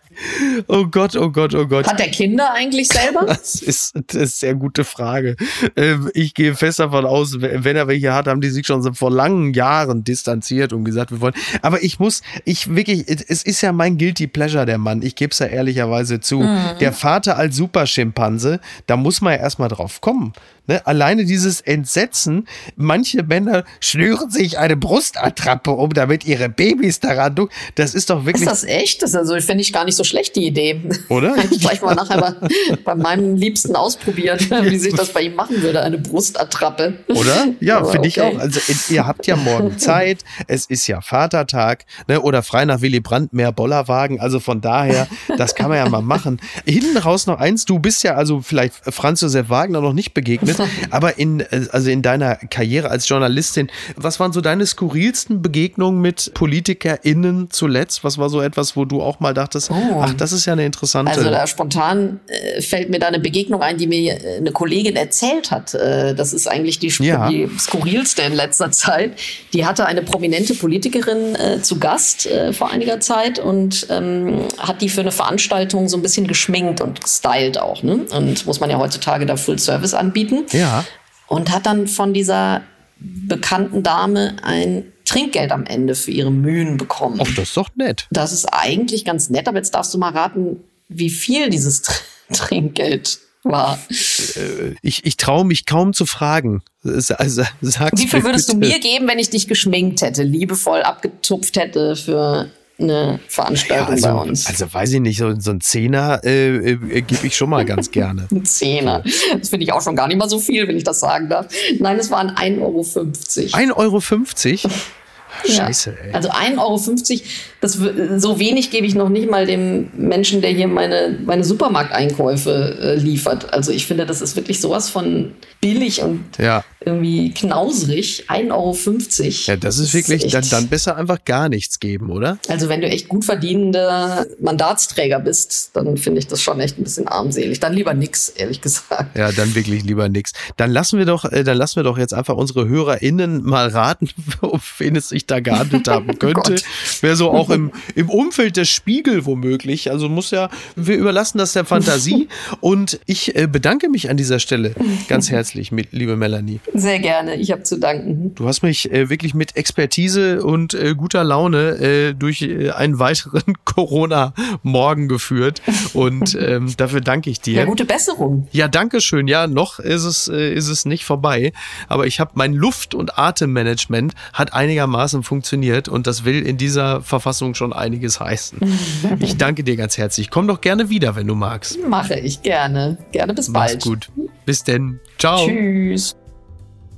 Oh 0.68 0.86
Gott, 0.86 1.16
oh 1.16 1.30
Gott, 1.30 1.54
oh 1.54 1.66
Gott. 1.66 1.86
Hat 1.86 1.98
der 1.98 2.10
Kinder 2.10 2.52
eigentlich 2.54 2.88
selber? 2.88 3.26
Das 3.42 3.60
ist, 3.60 3.94
das 3.94 4.04
ist 4.04 4.16
eine 4.16 4.26
sehr 4.26 4.54
gute 4.54 4.84
Frage. 4.84 5.36
Ähm, 5.74 6.10
ich 6.14 6.34
gehe 6.34 6.54
fest 6.54 6.78
davon 6.78 7.06
aus, 7.06 7.40
wenn 7.40 7.76
er 7.76 7.88
welche 7.88 8.12
hat, 8.12 8.26
haben 8.26 8.40
die 8.40 8.50
sich 8.50 8.66
schon 8.66 8.94
vor 8.94 9.10
langen 9.10 9.54
Jahren 9.54 10.04
distanziert 10.04 10.72
und 10.72 10.84
gesagt, 10.84 11.10
wir 11.10 11.20
wollen. 11.20 11.34
Aber 11.62 11.82
ich 11.82 11.98
muss, 11.98 12.22
ich 12.44 12.74
wirklich, 12.74 13.08
es 13.08 13.42
ist 13.42 13.60
ja 13.62 13.72
mein 13.72 13.98
Guilty 13.98 14.26
Pleasure, 14.26 14.66
der 14.66 14.78
Mann. 14.78 15.02
Ich 15.02 15.16
gebe 15.16 15.32
es 15.32 15.38
ja 15.38 15.46
ehrlicherweise 15.46 16.20
zu. 16.20 16.40
Mhm. 16.40 16.78
Der 16.80 16.92
Vater 16.92 17.36
als 17.36 17.56
Superschimpanse, 17.56 18.60
da 18.86 18.96
muss 18.96 19.20
man 19.20 19.34
ja 19.34 19.40
erstmal 19.40 19.68
drauf 19.68 20.00
kommen. 20.00 20.32
Ne? 20.68 20.86
Alleine 20.86 21.24
dieses 21.24 21.60
Entsetzen, 21.60 22.46
manche 22.76 23.24
Männer 23.24 23.64
schnüren 23.80 24.30
sich 24.30 24.58
eine 24.58 24.76
Brustattrappe 24.76 25.72
um, 25.72 25.92
damit 25.92 26.24
ihre 26.24 26.48
Babys 26.48 27.00
daran 27.00 27.34
ducken. 27.34 27.54
Das 27.74 27.94
ist 27.94 28.10
doch 28.10 28.24
wirklich. 28.24 28.46
Ist 28.46 28.50
das 28.50 28.64
echt? 28.64 29.02
Das 29.02 29.14
also, 29.16 29.34
finde 29.40 29.62
ich 29.62 29.72
gar 29.72 29.84
nicht 29.84 29.96
so 29.96 30.01
schlecht, 30.04 30.36
die 30.36 30.46
Idee. 30.46 30.80
Oder? 31.08 31.34
ich 31.50 31.60
gleich 31.60 31.82
mal 31.82 31.94
nachher 31.94 32.20
bei, 32.20 32.76
bei 32.84 32.94
meinem 32.94 33.36
Liebsten 33.36 33.76
ausprobieren, 33.76 34.38
wie 34.62 34.78
sich 34.78 34.94
das 34.94 35.12
bei 35.12 35.22
ihm 35.22 35.34
machen 35.34 35.62
würde, 35.62 35.82
eine 35.82 35.98
Brustattrappe. 35.98 36.94
Oder? 37.08 37.48
Ja, 37.60 37.84
finde 37.84 38.00
okay. 38.00 38.08
ich 38.08 38.20
auch. 38.20 38.38
Also 38.38 38.60
ihr 38.88 39.06
habt 39.06 39.26
ja 39.26 39.36
morgen 39.36 39.78
Zeit, 39.82 40.24
es 40.46 40.66
ist 40.66 40.86
ja 40.86 41.00
Vatertag, 41.00 41.84
ne? 42.08 42.20
oder 42.20 42.42
frei 42.42 42.64
nach 42.64 42.80
Willy 42.80 43.00
Brandt 43.00 43.32
mehr 43.32 43.52
Bollerwagen. 43.52 44.20
Also 44.20 44.40
von 44.40 44.60
daher, 44.60 45.08
das 45.36 45.54
kann 45.54 45.68
man 45.68 45.78
ja 45.78 45.88
mal 45.88 46.02
machen. 46.02 46.40
Hinten 46.64 46.96
raus 46.96 47.26
noch 47.26 47.38
eins, 47.38 47.64
du 47.64 47.78
bist 47.78 48.02
ja 48.02 48.14
also 48.14 48.40
vielleicht 48.40 48.74
Franz 48.92 49.20
Josef 49.20 49.48
Wagner 49.48 49.80
noch 49.80 49.92
nicht 49.92 50.14
begegnet. 50.14 50.56
Aber 50.90 51.18
in, 51.18 51.44
also 51.70 51.90
in 51.90 52.02
deiner 52.02 52.36
Karriere 52.36 52.90
als 52.90 53.08
Journalistin, 53.08 53.70
was 53.96 54.20
waren 54.20 54.32
so 54.32 54.40
deine 54.40 54.66
skurrilsten 54.66 55.42
Begegnungen 55.42 56.00
mit 56.00 56.32
PolitikerInnen 56.34 57.50
zuletzt? 57.50 58.04
Was 58.04 58.18
war 58.18 58.28
so 58.28 58.40
etwas, 58.40 58.76
wo 58.76 58.84
du 58.84 59.02
auch 59.02 59.20
mal 59.20 59.34
dachtest, 59.34 59.70
oh. 59.70 59.91
Ach, 60.00 60.14
das 60.14 60.32
ist 60.32 60.46
ja 60.46 60.52
eine 60.52 60.64
interessante. 60.64 61.12
Also 61.12 61.30
da 61.30 61.46
spontan 61.46 62.20
äh, 62.26 62.60
fällt 62.60 62.90
mir 62.90 62.98
da 62.98 63.08
eine 63.08 63.18
Begegnung 63.18 63.62
ein, 63.62 63.76
die 63.76 63.86
mir 63.86 64.12
äh, 64.12 64.36
eine 64.38 64.52
Kollegin 64.52 64.96
erzählt 64.96 65.50
hat. 65.50 65.74
Äh, 65.74 66.14
das 66.14 66.32
ist 66.32 66.46
eigentlich 66.46 66.78
die, 66.78 66.88
ja. 67.00 67.28
die, 67.28 67.48
skurrilste 67.58 68.22
in 68.22 68.34
letzter 68.34 68.70
Zeit. 68.70 69.12
Die 69.52 69.66
hatte 69.66 69.86
eine 69.86 70.02
prominente 70.02 70.54
Politikerin 70.54 71.34
äh, 71.34 71.62
zu 71.62 71.78
Gast 71.78 72.26
äh, 72.26 72.52
vor 72.52 72.70
einiger 72.70 73.00
Zeit 73.00 73.38
und 73.38 73.86
ähm, 73.90 74.40
hat 74.58 74.82
die 74.82 74.88
für 74.88 75.00
eine 75.00 75.12
Veranstaltung 75.12 75.88
so 75.88 75.96
ein 75.96 76.02
bisschen 76.02 76.26
geschminkt 76.26 76.80
und 76.80 77.02
gestylt 77.02 77.58
auch. 77.58 77.82
Ne? 77.82 78.06
Und 78.10 78.46
muss 78.46 78.60
man 78.60 78.70
ja 78.70 78.78
heutzutage 78.78 79.26
da 79.26 79.36
Full 79.36 79.58
Service 79.58 79.94
anbieten. 79.94 80.44
Ja. 80.52 80.84
Und 81.26 81.50
hat 81.50 81.66
dann 81.66 81.86
von 81.86 82.12
dieser 82.12 82.62
bekannten 82.98 83.82
Dame 83.82 84.36
ein 84.42 84.91
Trinkgeld 85.12 85.52
am 85.52 85.66
Ende 85.66 85.94
für 85.94 86.10
ihre 86.10 86.30
Mühen 86.30 86.78
bekommen. 86.78 87.20
Ach, 87.22 87.34
das 87.34 87.48
ist 87.48 87.56
doch 87.56 87.68
nett. 87.76 88.06
Das 88.10 88.32
ist 88.32 88.46
eigentlich 88.46 89.04
ganz 89.04 89.28
nett, 89.28 89.46
aber 89.46 89.58
jetzt 89.58 89.74
darfst 89.74 89.92
du 89.92 89.98
mal 89.98 90.12
raten, 90.12 90.56
wie 90.88 91.10
viel 91.10 91.50
dieses 91.50 91.82
Trinkgeld 92.32 93.18
war. 93.42 93.78
Äh, 93.90 94.74
ich, 94.80 95.04
ich 95.04 95.16
traue 95.18 95.44
mich 95.44 95.66
kaum 95.66 95.92
zu 95.92 96.06
fragen. 96.06 96.62
Also, 96.82 97.42
wie 97.92 98.08
viel 98.08 98.24
würdest 98.24 98.48
bitte. 98.48 98.60
du 98.60 98.66
mir 98.66 98.80
geben, 98.80 99.06
wenn 99.06 99.18
ich 99.18 99.28
dich 99.28 99.48
geschminkt 99.48 100.00
hätte, 100.00 100.22
liebevoll 100.22 100.82
abgetupft 100.82 101.58
hätte 101.58 101.94
für 101.94 102.50
eine 102.78 103.20
Veranstaltung 103.28 103.86
ja, 103.86 103.92
also, 103.92 104.08
bei 104.08 104.14
uns. 104.14 104.46
Also 104.46 104.72
weiß 104.72 104.92
ich 104.94 105.00
nicht, 105.00 105.18
so, 105.18 105.38
so 105.38 105.50
ein 105.50 105.60
Zehner 105.60 106.20
äh, 106.24 106.72
äh, 106.72 107.02
gebe 107.02 107.26
ich 107.26 107.36
schon 107.36 107.50
mal 107.50 107.66
ganz 107.66 107.90
gerne. 107.90 108.28
ein 108.32 108.46
Zehner. 108.46 109.04
Das 109.38 109.50
finde 109.50 109.64
ich 109.64 109.72
auch 109.72 109.82
schon 109.82 109.94
gar 109.94 110.08
nicht 110.08 110.16
mal 110.16 110.28
so 110.28 110.38
viel, 110.38 110.66
wenn 110.66 110.76
ich 110.76 110.84
das 110.84 111.00
sagen 111.00 111.28
darf. 111.28 111.48
Nein, 111.78 111.98
es 111.98 112.10
waren 112.10 112.30
1,50 112.30 112.60
Euro. 112.60 112.80
1,50 112.80 114.64
Euro? 114.64 114.74
Scheiße, 115.44 115.96
ey. 116.04 116.12
Also 116.12 116.30
1,50 116.30 116.58
Euro, 116.58 117.22
das, 117.60 117.72
so 118.22 118.38
wenig 118.38 118.70
gebe 118.70 118.86
ich 118.86 118.94
noch 118.94 119.08
nicht 119.08 119.30
mal 119.30 119.46
dem 119.46 119.90
Menschen, 119.96 120.40
der 120.40 120.50
hier 120.50 120.68
meine, 120.68 121.18
meine 121.24 121.44
Supermarkteinkäufe 121.44 122.78
äh, 122.80 122.94
liefert. 122.96 123.52
Also 123.52 123.72
ich 123.72 123.86
finde, 123.86 124.06
das 124.06 124.20
ist 124.20 124.36
wirklich 124.36 124.60
sowas 124.60 124.88
von 124.88 125.32
billig 125.60 126.02
und 126.02 126.24
ja. 126.38 126.64
Irgendwie 126.84 127.30
knausrig. 127.30 128.24
1,50 128.28 128.50
Euro. 128.52 128.76
Ja, 129.46 129.56
das 129.56 129.78
ist 129.78 129.94
wirklich, 129.94 130.24
ist 130.24 130.34
dann, 130.34 130.48
dann 130.50 130.68
besser 130.68 130.96
einfach 130.96 131.24
gar 131.24 131.48
nichts 131.48 131.80
geben, 131.80 132.10
oder? 132.10 132.38
Also 132.48 132.68
wenn 132.68 132.80
du 132.80 132.88
echt 132.88 133.08
gut 133.08 133.24
verdienender 133.24 134.26
Mandatsträger 134.40 135.20
bist, 135.20 135.70
dann 135.74 135.96
finde 135.96 136.20
ich 136.20 136.26
das 136.26 136.42
schon 136.42 136.60
echt 136.60 136.78
ein 136.78 136.84
bisschen 136.84 137.08
armselig. 137.08 137.60
Dann 137.60 137.74
lieber 137.74 137.94
nix, 137.94 138.28
ehrlich 138.30 138.60
gesagt. 138.60 139.16
Ja, 139.16 139.30
dann 139.32 139.54
wirklich 139.54 139.84
lieber 139.84 140.08
nix. 140.08 140.32
Dann 140.56 140.70
lassen 140.70 140.98
wir 140.98 141.06
doch, 141.06 141.24
äh, 141.24 141.44
dann 141.44 141.56
lassen 141.56 141.76
wir 141.76 141.84
doch 141.84 141.98
jetzt 141.98 142.14
einfach 142.14 142.36
unsere 142.36 142.68
HörerInnen 142.68 143.42
mal 143.42 143.68
raten, 143.68 144.08
auf 144.40 144.74
wen 144.78 144.96
es 144.96 145.08
sich 145.08 145.26
da 145.26 145.40
gehandelt 145.40 145.88
haben 145.88 146.10
oh 146.12 146.16
könnte. 146.16 146.56
Wäre 147.00 147.16
so 147.16 147.30
auch 147.30 147.50
im, 147.50 147.72
im 147.94 148.08
Umfeld 148.08 148.56
des 148.56 148.68
Spiegel 148.68 149.26
womöglich. 149.26 149.90
Also 149.90 150.08
muss 150.08 150.30
ja, 150.30 150.50
wir 150.76 150.96
überlassen 150.96 151.38
das 151.38 151.52
der 151.52 151.64
Fantasie. 151.64 152.28
Und 152.60 153.00
ich 153.06 153.36
äh, 153.36 153.46
bedanke 153.46 153.88
mich 153.88 154.10
an 154.10 154.16
dieser 154.16 154.38
Stelle 154.38 154.74
ganz 155.08 155.30
herzlich 155.30 155.42
herzlich, 155.42 155.92
liebe 155.92 156.16
Melanie. 156.16 156.60
Sehr 156.74 156.98
gerne, 156.98 157.36
ich 157.36 157.50
habe 157.50 157.62
zu 157.62 157.78
danken. 157.78 158.34
Du 158.34 158.48
hast 158.48 158.62
mich 158.62 158.90
äh, 158.90 159.10
wirklich 159.10 159.34
mit 159.34 159.56
Expertise 159.56 160.42
und 160.44 160.74
äh, 160.74 160.94
guter 160.94 161.22
Laune 161.24 161.78
äh, 161.78 162.14
durch 162.14 162.42
äh, 162.42 162.70
einen 162.70 162.98
weiteren 162.98 163.42
Corona-Morgen 163.64 165.08
geführt 165.08 165.60
und 165.92 166.34
ähm, 166.40 166.72
dafür 166.76 167.00
danke 167.00 167.30
ich 167.30 167.40
dir. 167.40 167.54
Ja, 167.60 167.64
gute 167.64 167.84
Besserung. 167.84 168.48
Ja, 168.52 168.68
danke 168.68 169.00
schön. 169.00 169.28
Ja, 169.28 169.46
noch 169.46 169.78
ist 169.78 170.04
es, 170.04 170.28
äh, 170.28 170.52
ist 170.52 170.68
es 170.68 170.84
nicht 170.84 171.04
vorbei, 171.04 171.52
aber 171.88 172.06
ich 172.06 172.20
habe 172.20 172.32
mein 172.34 172.54
Luft- 172.54 172.94
und 172.94 173.18
Atemmanagement 173.18 174.14
hat 174.32 174.54
einigermaßen 174.54 175.22
funktioniert 175.22 175.88
und 175.88 176.06
das 176.06 176.24
will 176.24 176.44
in 176.46 176.56
dieser 176.56 177.02
Verfassung 177.02 177.54
schon 177.54 177.72
einiges 177.72 178.20
heißen. 178.20 178.58
ich 179.20 179.36
danke 179.36 179.64
dir 179.64 179.76
ganz 179.76 179.98
herzlich. 179.98 180.30
Komm 180.30 180.48
doch 180.48 180.60
gerne 180.60 180.88
wieder, 180.88 181.16
wenn 181.16 181.26
du 181.26 181.34
magst. 181.34 181.78
Mache 181.86 182.18
ich 182.18 182.42
gerne. 182.42 182.98
Gerne 183.12 183.34
bis 183.34 183.48
Mach's 183.48 183.72
bald. 183.72 183.82
gut. 183.84 184.10
Bis 184.46 184.64
denn. 184.64 185.00
Ciao. 185.18 185.46
Tschüss. 185.46 186.16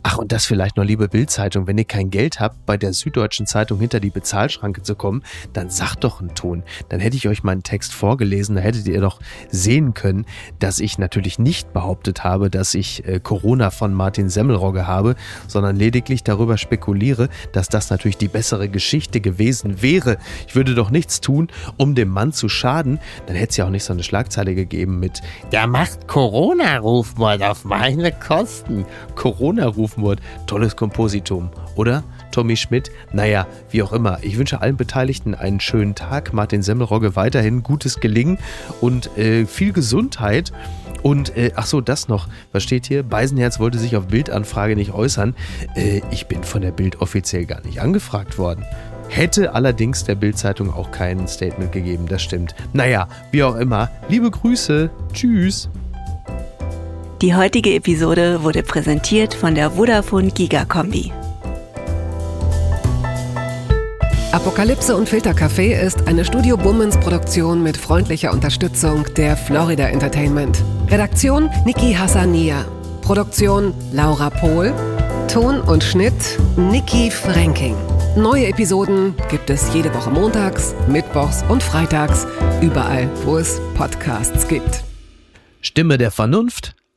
Ach, 0.06 0.18
und 0.18 0.32
das 0.32 0.44
vielleicht 0.44 0.76
noch, 0.76 0.84
liebe 0.84 1.08
Bildzeitung, 1.08 1.66
wenn 1.66 1.78
ihr 1.78 1.86
kein 1.86 2.10
Geld 2.10 2.38
habt, 2.38 2.66
bei 2.66 2.76
der 2.76 2.92
Süddeutschen 2.92 3.46
Zeitung 3.46 3.80
hinter 3.80 4.00
die 4.00 4.10
Bezahlschranke 4.10 4.82
zu 4.82 4.96
kommen, 4.96 5.22
dann 5.54 5.70
sagt 5.70 6.04
doch 6.04 6.20
einen 6.20 6.34
Ton. 6.34 6.62
Dann 6.90 7.00
hätte 7.00 7.16
ich 7.16 7.26
euch 7.26 7.42
meinen 7.42 7.62
Text 7.62 7.94
vorgelesen, 7.94 8.56
da 8.56 8.60
hättet 8.60 8.86
ihr 8.86 9.00
doch 9.00 9.18
sehen 9.48 9.94
können, 9.94 10.26
dass 10.58 10.78
ich 10.78 10.98
natürlich 10.98 11.38
nicht 11.38 11.72
behauptet 11.72 12.22
habe, 12.22 12.50
dass 12.50 12.74
ich 12.74 13.08
äh, 13.08 13.18
Corona 13.18 13.70
von 13.70 13.94
Martin 13.94 14.28
Semmelrogge 14.28 14.86
habe, 14.86 15.16
sondern 15.48 15.74
lediglich 15.74 16.22
darüber 16.22 16.58
spekuliere, 16.58 17.30
dass 17.52 17.70
das 17.70 17.88
natürlich 17.88 18.18
die 18.18 18.28
bessere 18.28 18.68
Geschichte 18.68 19.22
gewesen 19.22 19.80
wäre. 19.80 20.18
Ich 20.46 20.54
würde 20.54 20.74
doch 20.74 20.90
nichts 20.90 21.22
tun, 21.22 21.48
um 21.78 21.94
dem 21.94 22.10
Mann 22.10 22.34
zu 22.34 22.50
schaden. 22.50 23.00
Dann 23.24 23.36
hätte 23.36 23.52
es 23.52 23.56
ja 23.56 23.64
auch 23.64 23.70
nicht 23.70 23.84
so 23.84 23.94
eine 23.94 24.02
Schlagzeile 24.02 24.54
gegeben 24.54 25.00
mit 25.00 25.22
Der 25.50 25.66
macht 25.66 26.08
Corona-Rufmord 26.08 27.42
auf 27.42 27.64
meine 27.64 28.12
Kosten. 28.12 28.84
Corona-Rufmord 29.14 29.93
gerufen. 29.96 30.20
Tolles 30.46 30.76
Kompositum, 30.76 31.50
oder? 31.76 32.04
Tommy 32.30 32.56
Schmidt. 32.56 32.90
Naja, 33.12 33.46
wie 33.70 33.82
auch 33.82 33.92
immer. 33.92 34.18
Ich 34.22 34.38
wünsche 34.38 34.60
allen 34.60 34.76
Beteiligten 34.76 35.34
einen 35.34 35.60
schönen 35.60 35.94
Tag. 35.94 36.32
Martin 36.32 36.62
Semmelrogge 36.62 37.16
weiterhin 37.16 37.62
gutes 37.62 38.00
Gelingen 38.00 38.38
und 38.80 39.16
äh, 39.16 39.46
viel 39.46 39.72
Gesundheit. 39.72 40.52
Und 41.02 41.36
äh, 41.36 41.52
ach 41.54 41.66
so, 41.66 41.80
das 41.80 42.08
noch. 42.08 42.28
Was 42.52 42.62
steht 42.62 42.86
hier? 42.86 43.02
Beisenherz 43.02 43.60
wollte 43.60 43.78
sich 43.78 43.96
auf 43.96 44.08
Bildanfrage 44.08 44.74
nicht 44.74 44.92
äußern. 44.92 45.34
Äh, 45.76 46.00
ich 46.10 46.26
bin 46.26 46.42
von 46.42 46.62
der 46.62 46.72
Bild 46.72 47.00
offiziell 47.00 47.44
gar 47.44 47.60
nicht 47.60 47.80
angefragt 47.80 48.38
worden. 48.38 48.64
Hätte 49.08 49.54
allerdings 49.54 50.04
der 50.04 50.14
Bildzeitung 50.14 50.72
auch 50.72 50.90
kein 50.90 51.28
Statement 51.28 51.72
gegeben, 51.72 52.06
das 52.08 52.22
stimmt. 52.22 52.54
Naja, 52.72 53.06
wie 53.32 53.42
auch 53.44 53.56
immer. 53.56 53.90
Liebe 54.08 54.30
Grüße. 54.30 54.90
Tschüss. 55.12 55.68
Die 57.22 57.34
heutige 57.34 57.74
Episode 57.74 58.42
wurde 58.42 58.64
präsentiert 58.64 59.34
von 59.34 59.54
der 59.54 59.70
Vodafone 59.70 60.30
Giga 60.32 60.64
Kombi. 60.64 61.12
Apokalypse 64.32 64.96
und 64.96 65.08
Filtercafé 65.08 65.80
ist 65.80 66.08
eine 66.08 66.24
Studio 66.24 66.56
Bummens 66.56 66.98
Produktion 66.98 67.62
mit 67.62 67.76
freundlicher 67.76 68.32
Unterstützung 68.32 69.04
der 69.16 69.36
Florida 69.36 69.86
Entertainment. 69.86 70.62
Redaktion 70.90 71.48
Niki 71.64 71.94
Hassania. 71.94 72.64
Produktion 73.00 73.72
Laura 73.92 74.30
Pohl. 74.30 74.74
Ton 75.32 75.60
und 75.60 75.84
Schnitt 75.84 76.38
Niki 76.56 77.12
Franking. 77.12 77.76
Neue 78.16 78.48
Episoden 78.48 79.14
gibt 79.30 79.50
es 79.50 79.72
jede 79.72 79.94
Woche 79.94 80.10
montags, 80.10 80.74
mittwochs 80.88 81.44
und 81.48 81.62
freitags, 81.62 82.26
überall, 82.60 83.08
wo 83.24 83.38
es 83.38 83.60
Podcasts 83.76 84.48
gibt. 84.48 84.82
Stimme 85.60 85.96
der 85.96 86.10
Vernunft 86.10 86.74